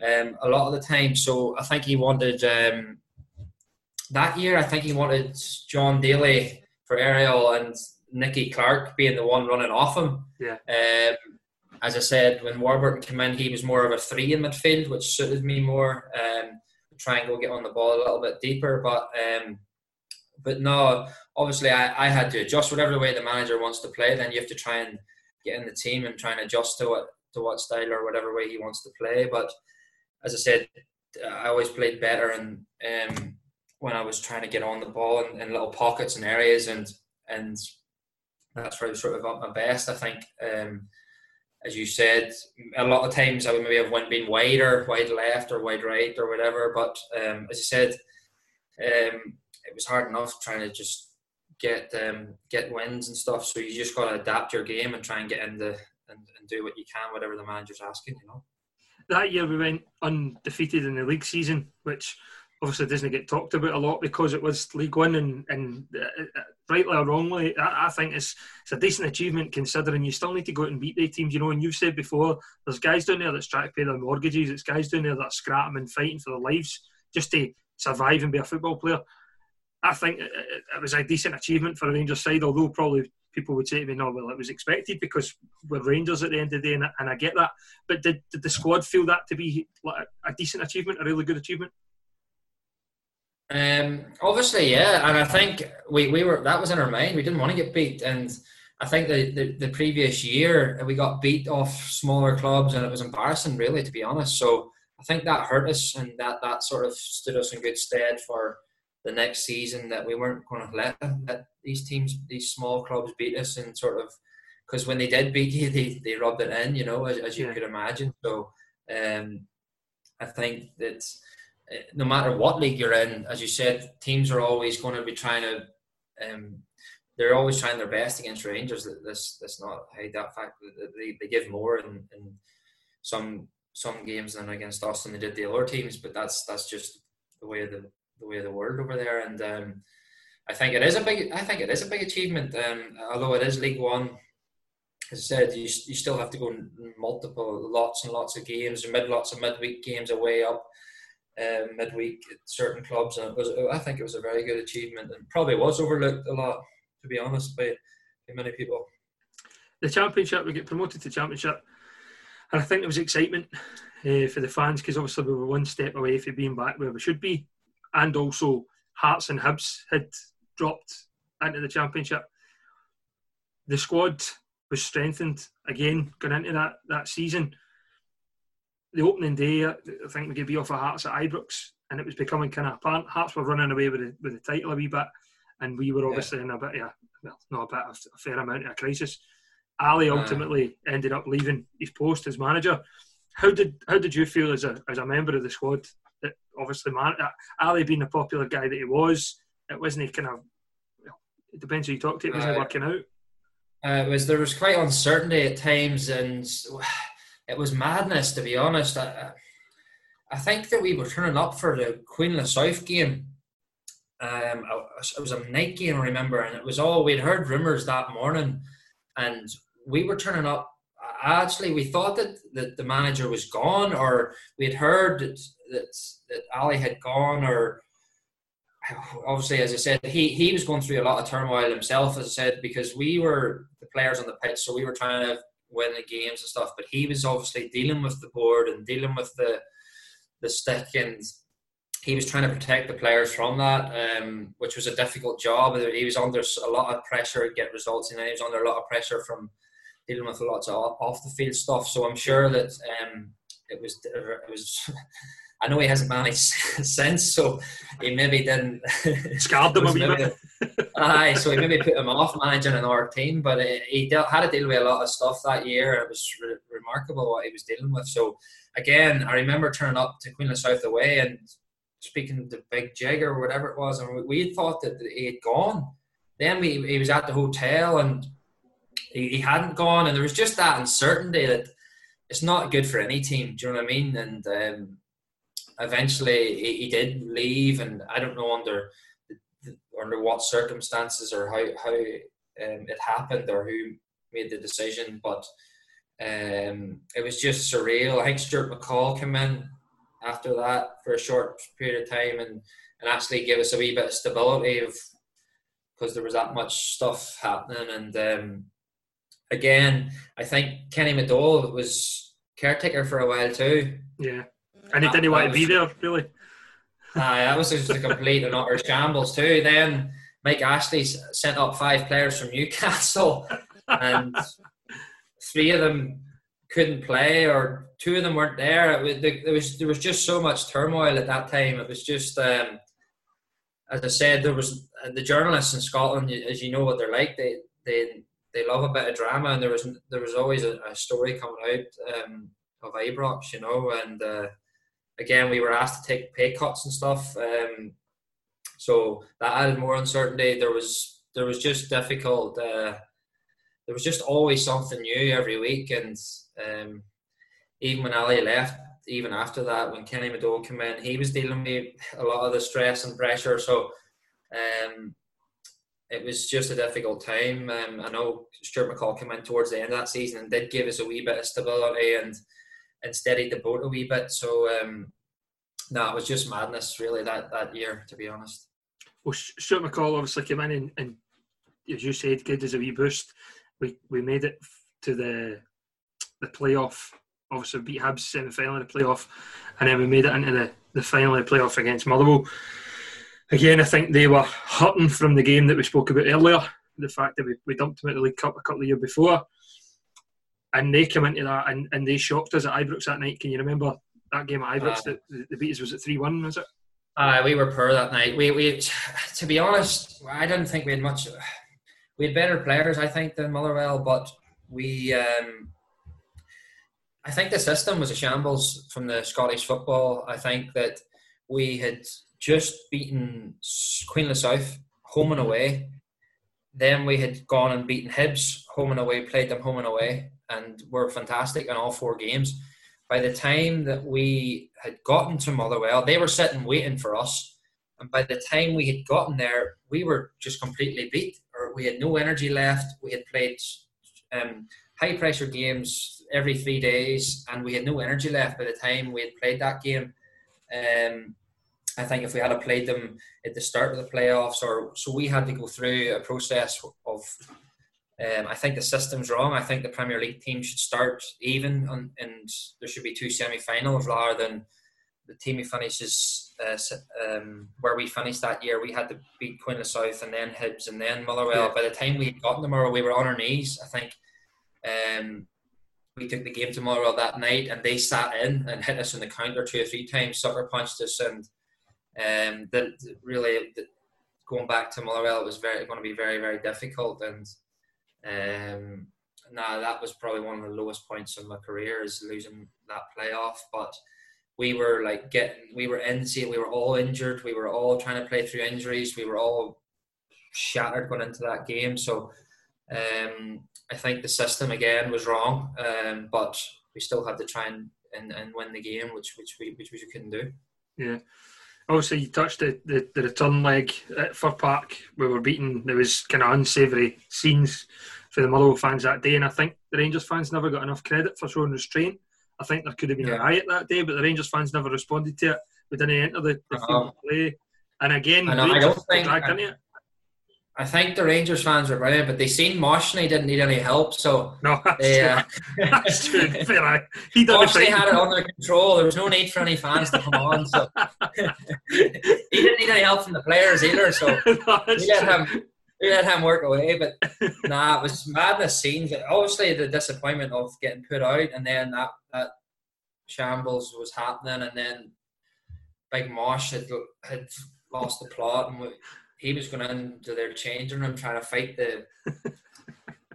[0.05, 1.15] um, a lot of the time.
[1.15, 2.99] So I think he wanted um,
[4.11, 4.57] that year.
[4.57, 5.37] I think he wanted
[5.67, 7.75] Jon Daly for Ariel and
[8.11, 10.25] Nicky Clark being the one running off him.
[10.39, 10.57] Yeah.
[10.67, 11.15] Um,
[11.81, 14.89] as I said, when Warburton came in, he was more of a three in midfield,
[14.89, 16.11] which suited me more.
[16.13, 16.59] Um,
[16.97, 19.59] try and go get on the ball a little bit deeper, but um,
[20.43, 24.15] but no, obviously I, I had to adjust whatever way the manager wants to play.
[24.15, 24.99] Then you have to try and
[25.45, 28.35] get in the team and try and adjust to what to what style or whatever
[28.35, 29.27] way he wants to play.
[29.31, 29.51] But
[30.23, 30.67] as I said,
[31.25, 33.35] I always played better and um,
[33.79, 36.67] when I was trying to get on the ball in, in little pockets and areas
[36.67, 36.87] and
[37.27, 37.55] and
[38.55, 39.89] that's where I was sort of at my best.
[39.89, 40.87] I think, um,
[41.65, 42.31] as you said,
[42.77, 45.83] a lot of times I would maybe have one been wider, wide left or wide
[45.83, 46.73] right or whatever.
[46.73, 47.95] But um, as you said,
[48.83, 49.33] um,
[49.66, 51.10] it was hard enough trying to just
[51.60, 53.45] get um, get wins and stuff.
[53.45, 55.78] So you just got to adapt your game and try and get in the
[56.10, 58.16] and, and do what you can, whatever the manager's asking.
[58.22, 58.43] You know.
[59.10, 62.18] That year we went undefeated in the league season, which
[62.62, 66.24] obviously doesn't get talked about a lot because it was League One and, and uh,
[66.24, 70.34] uh, rightly or wrongly, I, I, think it's, it's a decent achievement considering you still
[70.34, 71.34] need to go out and beat the teams.
[71.34, 73.97] You know, and you've said before, there's guys down there that's trying to pay their
[73.97, 76.82] mortgages, it's guys down there that are scrapping and fighting for their lives
[77.14, 78.99] just to survive and be a football player.
[79.82, 83.67] I think it, was a decent achievement for a Rangers side, although probably people would
[83.67, 85.36] say to me, no, well, it was expected because
[85.67, 87.51] we're Rangers at the end of the day, and, and I get that.
[87.88, 91.23] But did, did the squad feel that to be like a decent achievement, a really
[91.23, 91.71] good achievement?
[93.51, 97.15] Um, obviously, yeah, and I think we, we were that was in our mind.
[97.15, 98.32] We didn't want to get beat, and
[98.80, 102.91] I think the, the, the previous year we got beat off smaller clubs, and it
[102.91, 104.38] was embarrassing, really, to be honest.
[104.38, 107.77] So I think that hurt us, and that that sort of stood us in good
[107.77, 108.57] stead for
[109.05, 109.89] the next season.
[109.89, 110.97] That we weren't going to let
[111.27, 114.11] let these teams, these small clubs, beat us, and sort of
[114.69, 117.37] because when they did beat you, they, they rubbed it in, you know, as, as
[117.37, 117.53] you yeah.
[117.53, 118.13] could imagine.
[118.23, 118.51] So
[118.95, 119.47] um,
[120.19, 121.03] I think that
[121.93, 125.13] no matter what league you're in, as you said, teams are always going to be
[125.13, 125.63] trying to.
[126.21, 126.59] Um,
[127.17, 128.87] they're always trying their best against Rangers.
[129.03, 130.53] This, this not hide that fact.
[130.97, 132.33] They, they give more in, in
[133.01, 135.97] some some games than against us than they did the other teams.
[135.97, 136.99] But that's that's just
[137.41, 139.20] the way of the the way of the world over there.
[139.20, 139.82] And um,
[140.49, 141.32] I think it is a big.
[141.32, 142.55] I think it is a big achievement.
[142.55, 144.11] Um, although it is League One,
[145.11, 146.55] as I said, you, you still have to go
[146.97, 150.65] multiple lots and lots of games, mid lots of midweek games away up
[151.39, 154.57] um, midweek at certain clubs, and it was I think it was a very good
[154.57, 156.61] achievement, and probably was overlooked a lot,
[157.01, 157.76] to be honest, by,
[158.28, 158.86] by many people.
[159.82, 161.61] The championship, we get promoted to championship,
[162.51, 163.47] and I think there was excitement
[164.05, 166.91] uh, for the fans because obviously we were one step away from being back where
[166.91, 167.47] we should be,
[167.93, 170.09] and also Hearts and Hibs had
[170.57, 170.93] dropped
[171.41, 172.23] into the championship.
[173.67, 174.23] The squad
[174.69, 177.55] was strengthened again going into that that season
[178.93, 179.75] the opening day, I
[180.09, 182.75] think we could be off of Hearts at Ibrox, and it was becoming kind of
[182.75, 183.07] apparent.
[183.07, 185.05] Hearts were running away with the, with the title a wee bit,
[185.61, 186.45] and we were obviously yeah.
[186.45, 186.89] in a bit, yeah,
[187.23, 189.19] well, not a bit, a fair amount of a crisis.
[189.79, 192.79] Ali ultimately uh, ended up leaving his post as manager.
[193.35, 195.85] How did how did you feel as a as a member of the squad?
[196.60, 197.30] Obviously, man, uh,
[197.60, 199.39] Ali being the popular guy that he was,
[199.70, 200.39] it wasn't he kind of.
[201.51, 202.28] It depends who you talk to.
[202.28, 203.01] It wasn't uh, working out.
[203.84, 206.45] Uh, it was there was quite uncertainty at times, and
[207.47, 208.97] it was madness to be honest.
[208.97, 209.32] I,
[210.32, 213.26] I think that we were turning up for the Queen of the South game.
[214.22, 214.66] Um,
[215.18, 218.14] it was a night game, I remember, and it was all we'd heard rumors that
[218.14, 218.62] morning,
[219.18, 219.47] and
[219.88, 220.72] we were turning up.
[221.22, 225.39] Actually, we thought that, that the manager was gone, or we had heard that,
[225.72, 225.88] that,
[226.30, 227.82] that Ali had gone, or
[229.28, 232.26] obviously, as I said, he, he was going through a lot of turmoil himself, as
[232.26, 235.39] I said, because we were the players on the pitch, so we were trying to
[235.70, 236.72] win the games and stuff.
[236.78, 239.59] But he was obviously dealing with the board and dealing with the
[240.41, 241.22] the stick, and
[242.03, 243.91] he was trying to protect the players from that,
[244.22, 245.78] um, which was a difficult job.
[245.78, 248.67] He was under a lot of pressure to get results, and he was under a
[248.67, 249.49] lot of pressure from
[250.10, 251.88] dealing with lots of off the field stuff.
[251.88, 253.32] So I'm sure that um,
[253.70, 254.89] it was it was
[255.62, 257.60] I know he hasn't managed since, so
[258.01, 258.82] he maybe didn't
[259.38, 260.34] scarred them a wee bit.
[260.95, 264.57] aye, so he maybe put him off managing another team, but he dealt, had to
[264.57, 265.95] deal with a lot of stuff that year.
[265.95, 268.07] It was re- remarkable what he was dealing with.
[268.07, 268.38] So
[268.78, 271.38] again, I remember turning up to Queen of South away and
[271.99, 275.89] speaking to Big Jig or whatever it was, and we thought that he had gone.
[276.39, 278.26] Then we, he was at the hotel and
[279.12, 281.68] he, hadn't gone, and there was just that uncertainty that
[282.30, 283.55] it's not good for any team.
[283.55, 284.16] Do you know what I mean?
[284.16, 284.97] And um,
[285.80, 288.89] eventually he, he did leave, and I don't know under
[290.01, 293.93] under what circumstances or how how um, it happened or who
[294.34, 295.45] made the decision, but
[296.22, 298.20] um, it was just surreal.
[298.20, 299.68] I think Stuart McCall came in
[300.24, 302.62] after that for a short period of time and,
[303.01, 304.93] and actually gave us a wee bit of stability of
[305.97, 308.66] because there was that much stuff happening and um,
[309.51, 313.97] again I think Kenny McDowall was caretaker for a while too.
[314.19, 314.43] Yeah.
[314.93, 316.25] And he didn't want to be there, really.
[317.15, 319.61] Aye, that was just a complete and utter shambles too.
[319.63, 320.11] Then
[320.43, 323.47] Mike Ashley sent up five players from Newcastle,
[323.87, 324.35] and
[325.51, 326.21] three of them
[326.71, 329.03] couldn't play, or two of them weren't there.
[329.03, 331.79] Was, there was there was just so much turmoil at that time.
[331.79, 332.79] It was just, um,
[333.91, 337.35] as I said, there was the journalists in Scotland, as you know what they're like.
[337.37, 338.23] They they
[338.53, 341.39] they love a bit of drama, and there was there was always a, a story
[341.39, 342.49] coming out um,
[342.83, 344.21] of Ibrox, you know, and.
[344.21, 344.47] Uh,
[345.19, 347.35] again, we were asked to take pay cuts and stuff.
[347.37, 347.91] Um,
[348.77, 350.59] so that added more uncertainty.
[350.59, 352.57] There was there was just difficult.
[352.57, 352.95] Uh,
[353.85, 356.17] there was just always something new every week, and
[356.63, 357.03] um,
[357.81, 361.63] even when Ali left, even after that, when Kenny McDowall came in, he was dealing
[361.63, 361.87] with
[362.17, 363.59] a lot of the stress and pressure.
[363.59, 363.89] So
[364.55, 365.15] um,
[366.10, 367.70] it was just a difficult time.
[367.70, 370.72] Um, I know Stuart McCall came in towards the end of that season and did
[370.72, 372.36] give us a wee bit of stability and
[373.03, 374.32] and steadied the boat a wee bit.
[374.32, 375.12] So um,
[375.91, 378.68] no, it was just madness really that that year, to be honest.
[379.24, 381.16] Well, Stuart McCall obviously came in and, and
[381.93, 383.34] as you said, good as a wee boost.
[383.80, 384.60] We we made it
[385.03, 385.62] to the
[386.41, 387.12] the playoff.
[387.51, 389.28] Obviously, beat Hibs semi final in the playoff,
[389.80, 392.45] and then we made it into the the final of the playoff against Motherwell.
[393.51, 396.61] Again, I think they were hurting from the game that we spoke about earlier.
[396.97, 398.99] The fact that we, we dumped them at the League Cup a couple of years
[398.99, 399.43] before
[400.73, 403.39] and they came into that and, and they shocked us at Ibrox that night.
[403.39, 403.95] Can you remember
[404.31, 404.99] that game at Ibrox?
[405.07, 406.43] Uh, the, the beat us was it three one?
[406.43, 406.65] Was it?
[407.17, 408.37] Uh, we were poor that night.
[408.37, 408.79] We we
[409.35, 411.27] to be honest, I didn't think we had much.
[412.17, 414.29] We had better players, I think, than Motherwell, but
[414.69, 415.13] we.
[415.13, 415.69] Um,
[417.25, 420.23] I think the system was a shambles from the Scottish football.
[420.27, 420.99] I think that
[421.49, 422.01] we had
[422.39, 423.55] just beaten
[424.07, 425.89] Queen of the South home and away.
[426.73, 430.31] Then we had gone and beaten Hibs home and away, played them home and away
[430.49, 432.59] and were fantastic in all four games.
[433.09, 437.57] By the time that we had gotten to Motherwell, they were sitting waiting for us.
[437.99, 441.85] And by the time we had gotten there, we were just completely beat, or we
[441.85, 442.85] had no energy left.
[443.01, 443.57] We had played
[444.31, 444.67] um,
[444.99, 449.11] high pressure games every three days, and we had no energy left by the time
[449.11, 450.13] we had played that game.
[450.73, 451.35] Um,
[451.99, 455.13] I think if we had played them at the start of the playoffs, or so
[455.13, 457.21] we had to go through a process of
[458.19, 459.53] um, I think the system's wrong.
[459.53, 463.29] I think the Premier League team should start even, on, and there should be two
[463.29, 464.65] semi-finals rather than
[465.27, 466.77] the team who finishes uh,
[467.25, 468.81] um, where we finished that year.
[468.81, 471.67] We had to beat Queen of South and then Hibs and then Motherwell.
[471.67, 471.73] Yeah.
[471.73, 473.79] By the time we got gotten tomorrow, we were on our knees.
[473.81, 474.13] I think
[474.85, 475.47] um,
[476.17, 479.13] we took the game to Motherwell that night, and they sat in and hit us
[479.13, 481.47] in the counter two or three times, sucker punched us, and
[482.20, 482.93] um, that
[483.24, 483.74] really
[484.47, 487.47] going back to Motherwell it was very going to be very very difficult and.
[488.28, 489.07] Um,
[489.51, 493.03] now that was probably one of the lowest points in my career is losing that
[493.17, 493.57] playoff.
[493.72, 493.95] But
[494.57, 497.43] we were like getting, we were in, we were all injured.
[497.43, 499.15] We were all trying to play through injuries.
[499.15, 499.82] We were all
[500.51, 501.97] shattered going into that game.
[501.97, 502.32] So
[502.91, 503.61] um,
[503.91, 505.76] I think the system again was wrong.
[505.80, 506.61] Um, but
[506.93, 509.91] we still had to try and, and, and win the game, which which we which
[509.91, 510.51] we couldn't do.
[510.97, 511.20] Yeah.
[511.89, 514.95] Obviously, you touched the, the, the return leg at Fir Park.
[515.17, 515.81] We were beaten.
[515.85, 517.87] There was kind of unsavoury scenes
[518.29, 521.03] for the Motherwell fans that day, and I think the Rangers fans never got enough
[521.03, 522.19] credit for showing restraint.
[522.59, 523.35] I think there could have been yeah.
[523.35, 525.57] a riot that day, but the Rangers fans never responded to it.
[525.89, 526.87] We didn't enter the, the uh-huh.
[526.87, 527.57] field play,
[528.01, 529.27] and again, I, I don't think.
[529.27, 529.39] I,
[530.80, 533.59] I think the Rangers fans were brilliant, but they seen Mosh and he didn't need
[533.59, 535.86] any help, so no, that's they, uh, true.
[535.91, 536.47] that's true.
[537.34, 538.95] he Mosh had it under control.
[538.95, 540.88] There was no need for any fans to come on, so
[541.91, 542.07] he
[542.49, 544.09] didn't need any help from the players either.
[544.13, 545.63] So no, we let him
[545.99, 546.97] we let him work away.
[546.97, 547.17] But
[547.65, 549.11] nah, it was madness scenes.
[549.30, 552.51] Obviously, the disappointment of getting put out, and then that that
[553.25, 555.11] shambles was happening, and then
[556.09, 556.88] Big Mosh had
[557.25, 557.49] had
[557.91, 558.88] lost the plot, and we,
[559.39, 562.05] he was going into their changing room trying to fight the.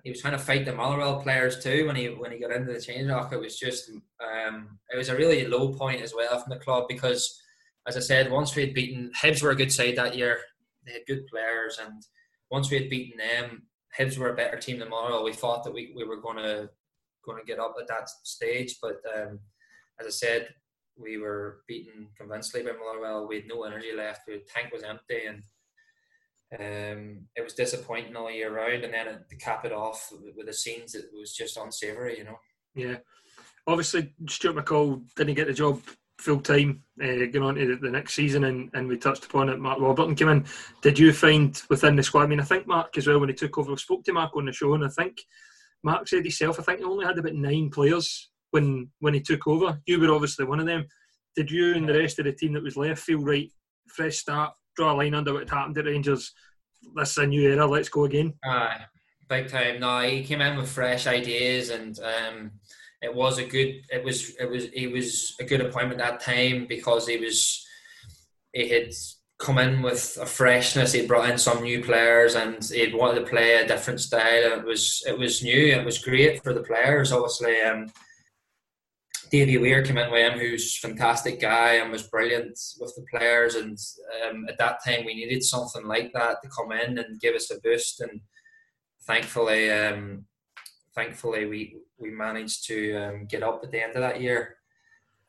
[0.05, 2.73] he was trying to fight the Motherwell players too when he when he got into
[2.73, 3.27] the change room.
[3.33, 6.85] It was just um, it was a really low point as well from the club
[6.89, 7.41] because,
[7.89, 10.39] as I said, once we had beaten Hibs were a good side that year.
[10.85, 12.03] They had good players, and
[12.51, 13.63] once we had beaten them,
[13.99, 15.25] Hibs were a better team than Motherwell.
[15.25, 16.69] We thought that we, we were going to
[17.25, 19.41] going to get up at that stage, but um,
[19.99, 20.49] as I said,
[20.99, 23.27] we were beaten convincingly by Motherwell.
[23.27, 24.27] We had no energy left.
[24.27, 25.43] The tank was empty, and
[26.59, 30.53] um, it was disappointing all year round, and then to cap it off with the
[30.53, 32.39] scenes, it was just unsavoury, you know.
[32.75, 32.97] Yeah,
[33.67, 35.81] obviously Stuart McCall didn't get the job
[36.19, 39.59] full time uh, going on to the next season, and, and we touched upon it.
[39.59, 40.45] Mark Warburton came in.
[40.83, 42.25] Did you find within the squad?
[42.25, 43.71] I mean, I think Mark as well when he took over.
[43.71, 45.21] We spoke to Mark on the show, and I think
[45.83, 46.59] Mark said himself.
[46.59, 49.81] I think he only had about nine players when when he took over.
[49.87, 50.87] You were obviously one of them.
[51.37, 53.51] Did you and the rest of the team that was left feel right?
[53.89, 56.33] Fresh start, draw a line under what happened at Rangers.
[56.95, 57.67] This is a new era.
[57.67, 58.35] Let's go again.
[58.45, 58.81] Aye,
[59.29, 59.81] big time.
[59.81, 62.51] No, he came in with fresh ideas, and um,
[63.03, 63.83] it was a good.
[63.91, 67.67] It was it was he was a good appointment that time because he was
[68.53, 68.93] he had
[69.39, 70.93] come in with a freshness.
[70.93, 74.59] He brought in some new players, and he wanted to play a different style.
[74.59, 75.67] It was it was new.
[75.69, 77.13] It was great for the players.
[77.13, 77.91] Obviously, um,
[79.31, 83.05] Davy Weir came in with him, who's a fantastic guy and was brilliant with the
[83.11, 83.55] players.
[83.55, 83.79] And
[84.29, 87.51] um, at that time, we needed something like that to come in and give us
[87.51, 88.01] a boost.
[88.01, 88.21] And
[89.07, 90.25] thankfully, um,
[90.95, 94.57] thankfully, we we managed to um, get up at the end of that year.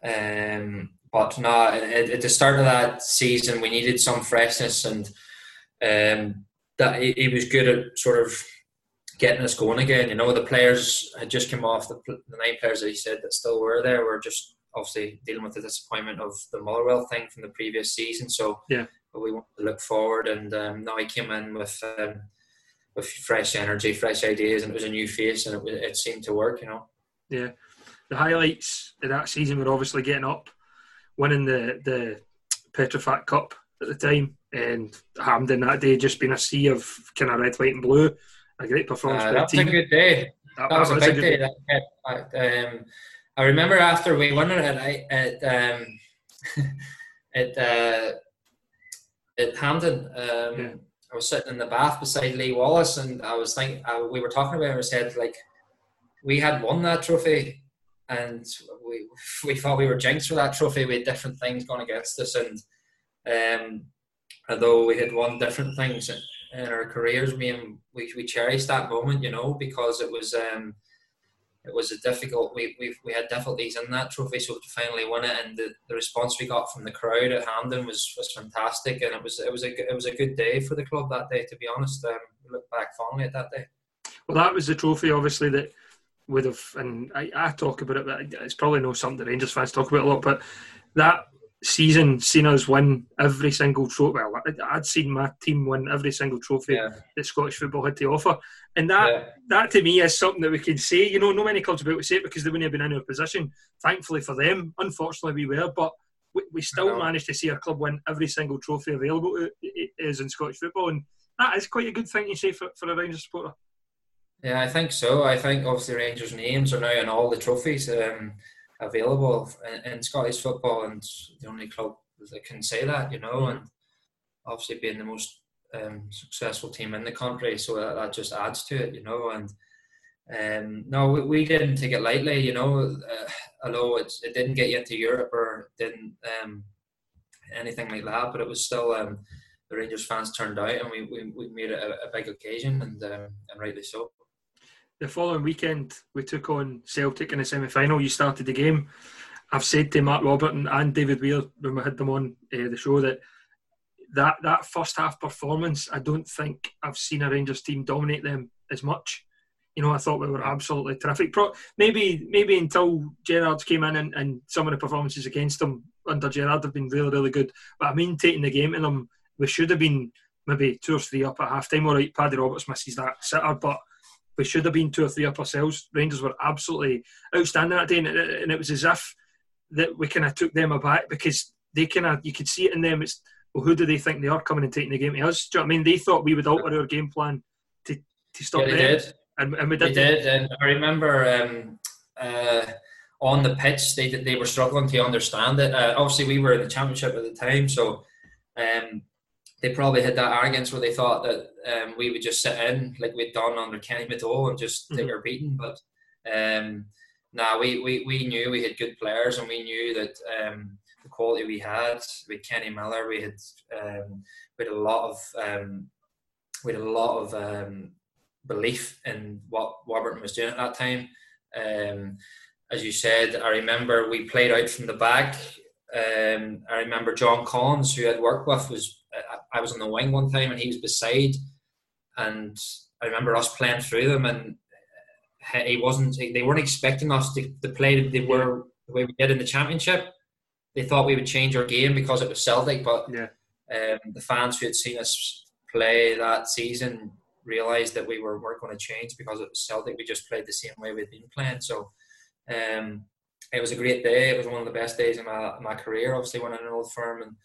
[0.04, 5.08] Um, but no, at, at, the start of that season, we needed some freshness, and
[5.82, 6.46] um,
[6.78, 8.46] that he, he was good at sort of
[9.18, 10.09] getting us going again.
[10.09, 13.20] You know, the players had just come off the, the nine players that he said
[13.22, 17.28] that still were there were just obviously dealing with the disappointment of the Motherwell thing
[17.34, 18.30] from the previous season.
[18.30, 21.82] So yeah, but we want to look forward, and um, now he came in with
[21.97, 22.22] um,
[22.95, 26.24] with fresh energy, fresh ideas, and it was a new face, and it, it seemed
[26.24, 26.61] to work.
[26.61, 26.86] You know.
[27.30, 27.51] Yeah,
[28.09, 30.49] the highlights of that season were obviously getting up,
[31.18, 32.22] winning the the
[32.74, 36.88] Petrofac Cup at the time, and Hampden that day just been a sea of
[37.18, 38.16] kind of red, white, and blue
[38.60, 39.24] a great performance.
[39.24, 39.68] Uh, that was team.
[39.68, 40.32] a good day.
[40.58, 41.38] That, that was, was, a big day.
[41.38, 42.68] day.
[42.68, 42.86] Um,
[43.38, 45.86] I remember after we won it at at um,
[47.36, 48.12] at, uh,
[49.38, 50.08] at Hampden.
[50.16, 50.74] Um, yeah.
[51.12, 54.20] I was sitting in the bath beside Lee Wallace, and I was thinking uh, we
[54.20, 54.66] were talking about.
[54.66, 55.36] It, and we said like
[56.24, 57.62] we had won that trophy,
[58.10, 58.45] and
[58.88, 59.08] we
[59.45, 60.86] we thought we were jinxed for that trophy.
[60.86, 62.60] We had different things going against us, and
[63.28, 63.86] um,
[64.49, 66.10] although we had won different things,
[66.56, 67.34] in our careers.
[67.34, 70.76] We we we cherished that moment, you know, because it was um,
[71.64, 72.53] it was a difficult.
[72.56, 75.74] We we we had difficulties in that trophy, so to finally win it, and the,
[75.89, 79.39] the response we got from the crowd at Hampden was was fantastic, and it was
[79.39, 81.45] it was a it was a good day for the club that day.
[81.49, 82.18] To be honest, um,
[82.49, 83.66] look back fondly at that day.
[84.28, 85.72] Well, that was the trophy, obviously that
[86.28, 89.51] would have, and I, I talk about it, but it's probably not something the Rangers
[89.51, 90.22] fans talk about a lot.
[90.24, 90.41] But
[90.95, 91.26] that
[91.66, 94.13] season seen us win every single trophy.
[94.13, 96.89] Well, I'd seen my team win every single trophy yeah.
[97.16, 98.38] that Scottish football had to offer,
[98.76, 99.24] and that yeah.
[99.49, 101.09] that to me is something that we can say.
[101.09, 102.93] You know, no many clubs about to say it because they wouldn't have been in
[102.93, 103.51] our position.
[103.84, 105.91] Thankfully for them, unfortunately we were, but
[106.34, 109.49] we, we still managed to see our club win every single trophy available to
[109.97, 111.03] is in Scottish football, and
[111.39, 113.53] that is quite a good thing to say for, for a Rangers supporter.
[114.43, 115.24] Yeah, I think so.
[115.24, 117.89] I think obviously Rangers names are now in all the trophies.
[117.89, 118.34] Um,
[118.80, 121.03] available in, in, Scottish football, and
[121.41, 121.95] the only club
[122.32, 123.61] that can say that, you know, and
[124.45, 125.41] obviously being the most
[125.73, 129.32] um, successful team in the country, so that, that, just adds to it, you know.
[129.32, 129.49] And
[130.38, 132.80] um, no, we, we, didn't take it lightly, you know.
[132.80, 133.30] Uh,
[133.63, 136.13] although it, it didn't get you into Europe or didn't
[136.43, 136.63] um,
[137.53, 139.19] anything like that, but it was still um,
[139.69, 142.82] the Rangers fans turned out, and we, we, we made it a, a big occasion,
[142.82, 144.11] and um, and rightly so
[145.00, 148.02] the following weekend we took on Celtic in the semi final.
[148.02, 148.88] You started the game.
[149.52, 152.78] I've said to Mark Warburton and David Weir when we had them on uh, the
[152.78, 153.20] show that
[154.14, 158.50] that that first half performance, I don't think I've seen a Rangers team dominate them
[158.72, 159.26] as much.
[159.76, 161.34] You know, I thought we were absolutely terrific.
[161.34, 165.84] Pro- maybe maybe until Gerrard came in and, and some of the performances against them
[166.08, 167.52] under Gerrard have been really, really good.
[167.80, 170.14] But I mean, taking the game to them, we should have been
[170.48, 171.86] maybe two or three up at half time.
[171.88, 173.80] All right, Paddy Roberts misses that sitter, but
[174.38, 175.89] we should have been two or three up ourselves.
[175.93, 177.03] Rangers were absolutely
[177.36, 179.15] outstanding that day, and it, and it was as if
[179.71, 182.73] that we kind of took them aback because they kind of you could see it
[182.73, 183.01] in them.
[183.01, 183.21] It's
[183.53, 185.47] well, who do they think they are coming and taking the game to us?
[185.47, 185.83] Do you know I mean?
[185.83, 187.43] They thought we would alter our game plan
[187.86, 189.13] to to stop yeah, they them, did.
[189.38, 189.89] And, and we did.
[189.89, 191.41] They did, and I remember.
[191.43, 191.79] Um,
[192.17, 192.65] uh,
[193.21, 195.73] on the pitch, they they were struggling to understand it.
[195.73, 198.03] Uh, obviously, we were in the championship at the time, so
[198.57, 199.01] um,
[199.66, 202.95] they probably had that arrogance where they thought that um, we would just sit in
[202.99, 204.97] like we'd done under Kenny Mato and just mm-hmm.
[204.97, 205.57] take our beating.
[205.57, 205.80] But
[206.32, 206.86] um,
[207.34, 211.09] now we, we, we knew we had good players and we knew that um, the
[211.09, 211.97] quality we had
[212.30, 213.38] with Kenny Miller, we had
[213.76, 214.22] um,
[214.59, 215.88] we had a lot of um,
[216.63, 217.93] we had a lot of um,
[218.45, 221.09] belief in what Warburton was doing at that time.
[221.57, 222.20] Um,
[222.72, 225.34] as you said, I remember we played out from the back.
[225.91, 229.05] Um, I remember John Collins, who I'd worked with, was
[229.53, 231.36] I was on the wing one time and he was beside,
[232.18, 232.57] and
[233.01, 234.55] I remember us playing through them, and
[235.66, 236.18] he wasn't.
[236.18, 239.43] They weren't expecting us to, to play they were the way we did in the
[239.45, 240.13] championship.
[240.76, 243.28] They thought we would change our game because it was Celtic, but yeah.
[243.74, 247.11] um, the fans who had seen us play that season
[247.45, 249.95] realised that we were weren't going to change because it was Celtic.
[249.97, 251.61] We just played the same way we'd been playing.
[251.61, 251.91] So
[252.53, 253.05] um,
[253.53, 254.30] it was a great day.
[254.30, 256.74] It was one of the best days in my, my career, obviously, when in an
[256.74, 257.22] old firm.
[257.22, 257.36] And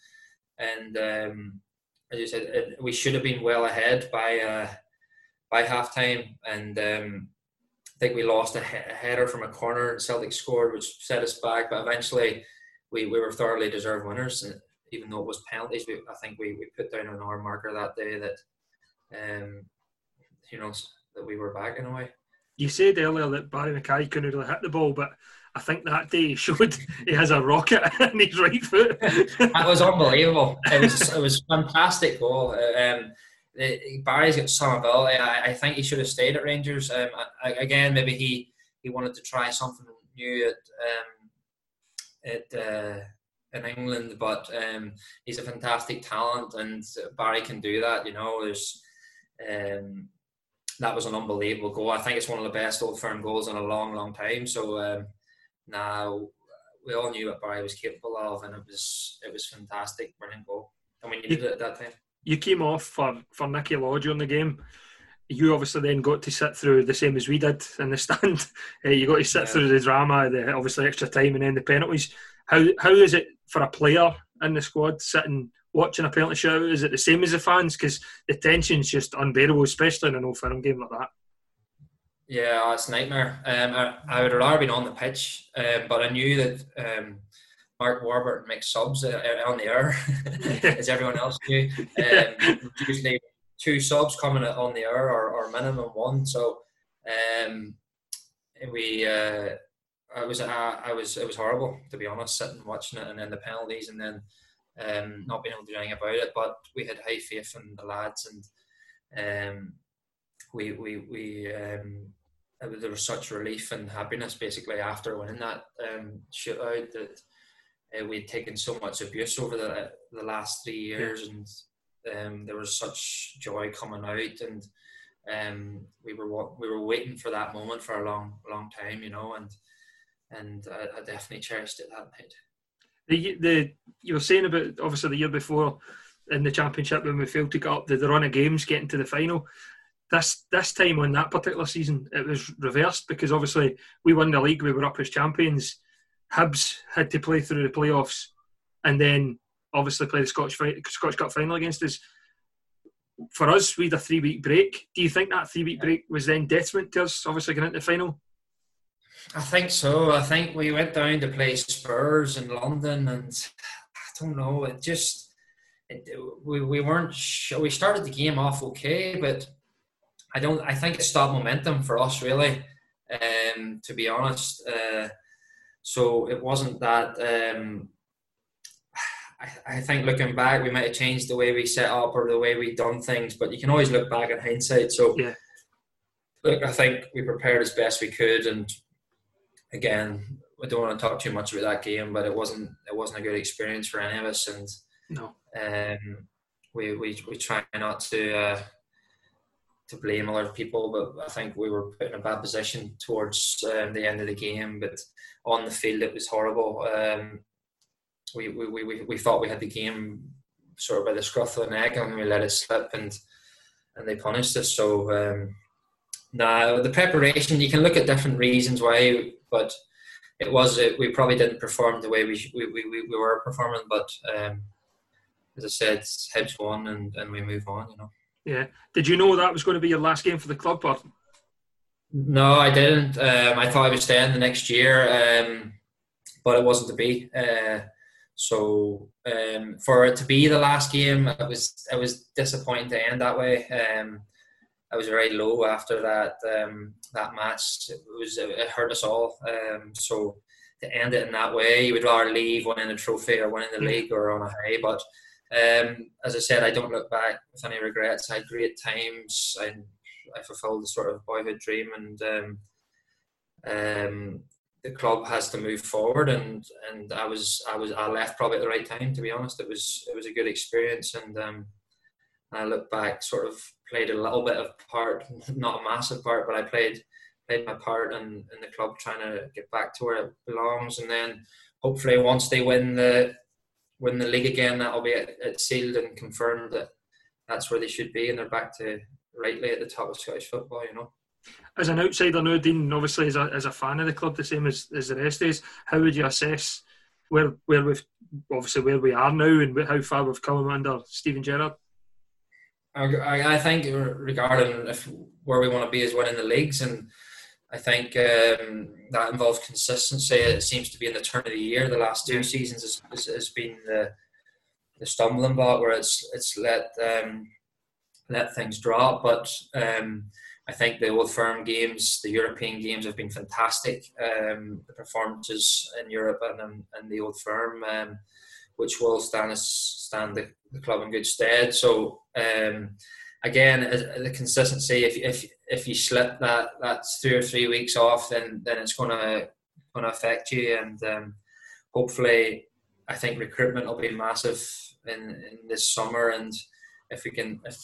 [0.61, 1.61] and um,
[2.11, 4.67] as you said, it, we should have been well ahead by uh,
[5.49, 6.35] by half time.
[6.49, 7.27] And um,
[7.87, 9.91] I think we lost a, he- a, header from a corner.
[9.91, 11.69] And Celtic scored, which set us back.
[11.69, 12.45] But eventually,
[12.91, 14.43] we, we were thoroughly deserved winners.
[14.43, 14.55] And
[14.91, 17.71] even though it was penalties, we, I think we, we put down an hour marker
[17.73, 18.37] that day that,
[19.13, 19.65] um,
[20.51, 20.71] you know,
[21.15, 22.09] that we were back in a way.
[22.57, 25.11] You said earlier that Barrie McKay couldn't really hit the ball, but
[25.53, 26.77] I think that day he showed
[27.07, 28.99] he has a rocket in his right foot.
[29.01, 30.59] that was unbelievable.
[30.71, 32.55] It was it was fantastic goal.
[32.55, 33.11] Um,
[34.03, 35.17] Barrie's got some ability.
[35.17, 36.89] I, I, think he should have stayed at Rangers.
[36.89, 37.09] Um,
[37.43, 39.85] I, again, maybe he, he wanted to try something
[40.15, 40.55] new at
[40.87, 42.99] um, at uh,
[43.53, 44.93] in England, but um,
[45.25, 46.83] he's a fantastic talent, and
[47.17, 48.05] Barrie can do that.
[48.05, 48.81] You know, there's
[49.49, 50.07] um,
[50.79, 51.91] that was an unbelievable goal.
[51.91, 54.47] I think it's one of the best Old Firm goals in a long, long time.
[54.47, 55.07] So um,
[55.71, 56.27] now
[56.85, 60.45] we all knew what Barrie was capable of, and it was it was fantastic, brilliant
[60.45, 60.71] goal.
[61.01, 61.93] And we needed it at that time.
[62.23, 64.63] You came off for for Nicky Lodge on the game.
[65.29, 68.47] You obviously then got to sit through the same as we did in the stand.
[68.85, 69.45] uh, you got to sit yeah.
[69.45, 72.13] through the drama, the obviously extra time, and then the penalties.
[72.45, 76.63] How how is it for a player in the squad sitting watching a penalty show?
[76.63, 77.77] Is it the same as the fans?
[77.77, 81.09] Because the tension's just unbearable, especially in an old firm game like that.
[82.31, 83.41] Yeah, it's a nightmare.
[83.45, 86.63] Um, I, I would have rather been on the pitch, um, but I knew that
[86.77, 87.17] um,
[87.77, 89.97] Mark Warburton makes subs uh, on the air,
[90.77, 91.69] as everyone else knew.
[91.97, 93.19] Um, usually
[93.59, 96.25] two subs coming on the air or, or minimum one.
[96.25, 96.59] So
[97.05, 97.73] um,
[98.71, 99.49] we, uh,
[100.15, 103.29] I was, I was, it was horrible to be honest, sitting watching it, and then
[103.29, 104.21] the penalties, and then
[104.79, 106.31] um, not being able to do anything about it.
[106.33, 108.25] But we had high faith in the lads,
[109.11, 109.73] and
[110.53, 111.53] we, we, we.
[112.61, 117.19] There was such relief and happiness basically after winning that um, shootout that
[117.99, 121.47] uh, we'd taken so much abuse over the the last three years, and
[122.15, 124.63] um, there was such joy coming out, and
[125.31, 126.27] um, we were
[126.59, 129.49] we were waiting for that moment for a long long time, you know, and
[130.31, 132.33] and I, I definitely cherished it that night.
[133.07, 135.79] The the you were saying about obviously the year before
[136.29, 138.87] in the championship when we failed to get up the, the run of games getting
[138.87, 139.45] to the final.
[140.11, 144.41] This this time on that particular season it was reversed because obviously we won the
[144.41, 145.79] league, we were up as champions
[146.33, 148.27] Hibs had to play through the playoffs
[148.83, 149.39] and then
[149.73, 150.57] obviously play the Scottish,
[150.87, 151.99] Scottish Cup final against us.
[153.31, 154.87] For us, we had a three week break.
[154.95, 157.79] Do you think that three week break was then detriment to us, obviously getting into
[157.79, 158.19] the final?
[159.35, 160.11] I think so.
[160.11, 163.47] I think we went down to play Spurs in London, and
[163.95, 164.63] I don't know.
[164.63, 165.31] It just
[165.89, 166.09] it,
[166.43, 167.13] we we weren't.
[167.13, 167.59] Sure.
[167.59, 169.47] We started the game off okay, but
[170.33, 170.61] I don't.
[170.61, 172.63] I think it stopped momentum for us really.
[173.11, 175.09] Um, to be honest, uh,
[175.81, 177.19] so it wasn't that.
[177.19, 177.89] Um,
[179.39, 182.29] I, I, think looking back, we might have changed the way we set up or
[182.29, 184.91] the way we done things, but you can always look back at hindsight.
[184.91, 185.33] So yeah.
[186.43, 188.71] look, I think we prepared as best we could, and
[189.73, 192.95] again, I don't want to talk too much about that game, but it wasn't it
[192.95, 194.67] wasn't a good experience for any of us, and
[195.09, 196.27] no, um,
[196.73, 198.37] we we we try not to.
[198.37, 198.59] Uh,
[199.91, 202.41] to blame a lot of people, but I think we were put in a bad
[202.41, 204.79] position towards um, the end of the game.
[204.79, 204.97] But
[205.45, 206.87] on the field, it was horrible.
[206.93, 207.41] Um,
[208.33, 210.23] we, we, we, we thought we had the game
[210.77, 213.17] sort of by the scruff of the neck, and we let it slip, and
[213.97, 214.71] and they punished us.
[214.71, 215.55] So um,
[216.31, 219.73] now the preparation, you can look at different reasons why, but
[220.39, 223.81] it was we probably didn't perform the way we we, we, we were performing.
[223.89, 224.61] But um,
[225.57, 225.99] as I said,
[226.33, 227.91] Hibs won, and, and we move on.
[227.91, 228.09] You know.
[228.45, 228.67] Yeah.
[228.93, 230.97] Did you know that was going to be your last game for the club, or?
[232.13, 233.17] No, I didn't.
[233.17, 235.73] Um, I thought I was staying the next year, um,
[236.43, 237.29] but it wasn't to be.
[237.35, 237.81] Uh,
[238.35, 243.11] so um, for it to be the last game, it was it was disappointing to
[243.11, 243.67] end that way.
[243.69, 244.21] Um,
[244.91, 247.89] I was very low after that um, that match.
[247.89, 249.37] It was it hurt us all.
[249.47, 250.37] Um, so
[250.81, 253.69] to end it in that way, you would rather leave winning the trophy or winning
[253.73, 254.79] the league or on a high.
[254.81, 255.01] But
[255.51, 258.29] um, as I said, I don't look back with any regrets.
[258.29, 259.57] I had great times.
[259.59, 259.73] I,
[260.37, 262.57] I fulfilled the sort of boyhood dream, and um,
[263.67, 264.43] um,
[264.83, 266.29] the club has to move forward.
[266.29, 269.13] And, and I was I was I left probably at the right time.
[269.13, 271.65] To be honest, it was it was a good experience, and um,
[272.53, 275.25] I look back, sort of played a little bit of part,
[275.55, 277.03] not a massive part, but I played
[277.49, 280.99] played my part in, in the club trying to get back to where it belongs,
[280.99, 281.43] and then
[281.83, 283.33] hopefully once they win the
[284.01, 286.89] win the league again, that'll be it, it sealed and confirmed that
[287.47, 288.99] that's where they should be, and they're back to
[289.37, 290.83] rightly at the top of Scottish football.
[290.85, 291.13] You know.
[291.77, 294.43] As an outsider now, Dean, obviously as a, as a fan of the club, the
[294.43, 296.81] same as, as the rest is, how would you assess
[297.29, 298.03] where where we've
[298.51, 301.73] obviously where we are now and how far we've come under Steven Gerrard?
[302.93, 305.07] I, I think regarding if
[305.45, 307.09] where we want to be is winning the leagues and
[307.73, 310.35] I think um, that involves consistency.
[310.35, 311.87] It seems to be in the turn of the year.
[311.87, 314.11] The last two seasons has, has, has been the
[314.99, 317.47] the stumbling block where it's it's let um,
[318.29, 319.23] let things drop.
[319.23, 320.25] But um,
[320.67, 324.11] I think the Old Firm games, the European games, have been fantastic.
[324.21, 328.19] Um, the performances in Europe and in, in the Old Firm, um,
[328.75, 331.73] which will stand stand the, the, club in good stead.
[331.73, 332.91] So um,
[333.43, 335.03] again, the consistency.
[335.03, 338.93] If if if you slip that that's two or three weeks off, then then it's
[338.93, 339.47] gonna
[339.95, 340.77] gonna affect you.
[340.79, 341.35] And um,
[341.93, 342.65] hopefully,
[343.07, 344.61] I think recruitment will be massive
[345.07, 346.29] in in this summer.
[346.29, 346.53] And
[347.09, 347.77] if we can if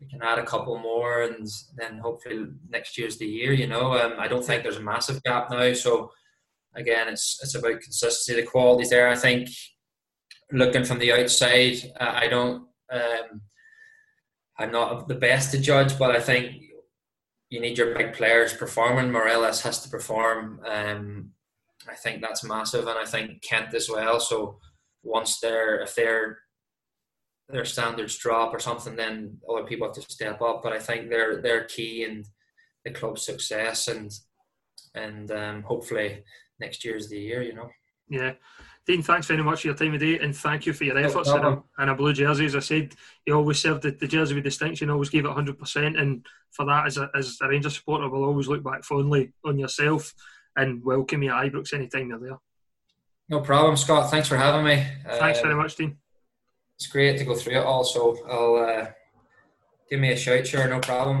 [0.00, 3.52] we can add a couple more, and then hopefully next year's the year.
[3.52, 5.72] You know, um, I don't think there's a massive gap now.
[5.74, 6.10] So
[6.74, 8.40] again, it's it's about consistency.
[8.40, 9.08] The quality's there.
[9.08, 9.50] I think
[10.50, 12.68] looking from the outside, I don't.
[12.90, 13.42] Um,
[14.56, 16.63] I'm not the best to judge, but I think
[17.54, 19.12] you need your big players performing.
[19.12, 20.60] Morelos has to perform.
[20.66, 21.30] Um,
[21.88, 24.18] I think that's massive, and I think Kent as well.
[24.18, 24.58] So
[25.04, 26.40] once they're if their
[27.48, 30.64] their standards drop or something, then other people have to step up.
[30.64, 32.24] But I think they're they're key in
[32.84, 34.10] the club's success, and
[34.96, 36.24] and um, hopefully
[36.58, 37.42] next year is the year.
[37.42, 37.70] You know.
[38.08, 38.32] Yeah.
[38.86, 41.42] Dean, thanks very much for your time today and thank you for your efforts in
[41.42, 42.44] a, in a blue jersey.
[42.44, 45.98] As I said, you always served the, the jersey with distinction, always gave it 100%.
[45.98, 49.58] And for that, as a, as a Rangers supporter, we'll always look back fondly on
[49.58, 50.12] yourself
[50.56, 52.38] and welcome you at Ibrox anytime you're there.
[53.30, 54.10] No problem, Scott.
[54.10, 54.86] Thanks for having me.
[55.18, 55.96] Thanks um, very much, Dean.
[56.76, 57.84] It's great to go through it all.
[57.84, 58.86] So I'll uh,
[59.88, 61.20] give me a shout, sure, no problem.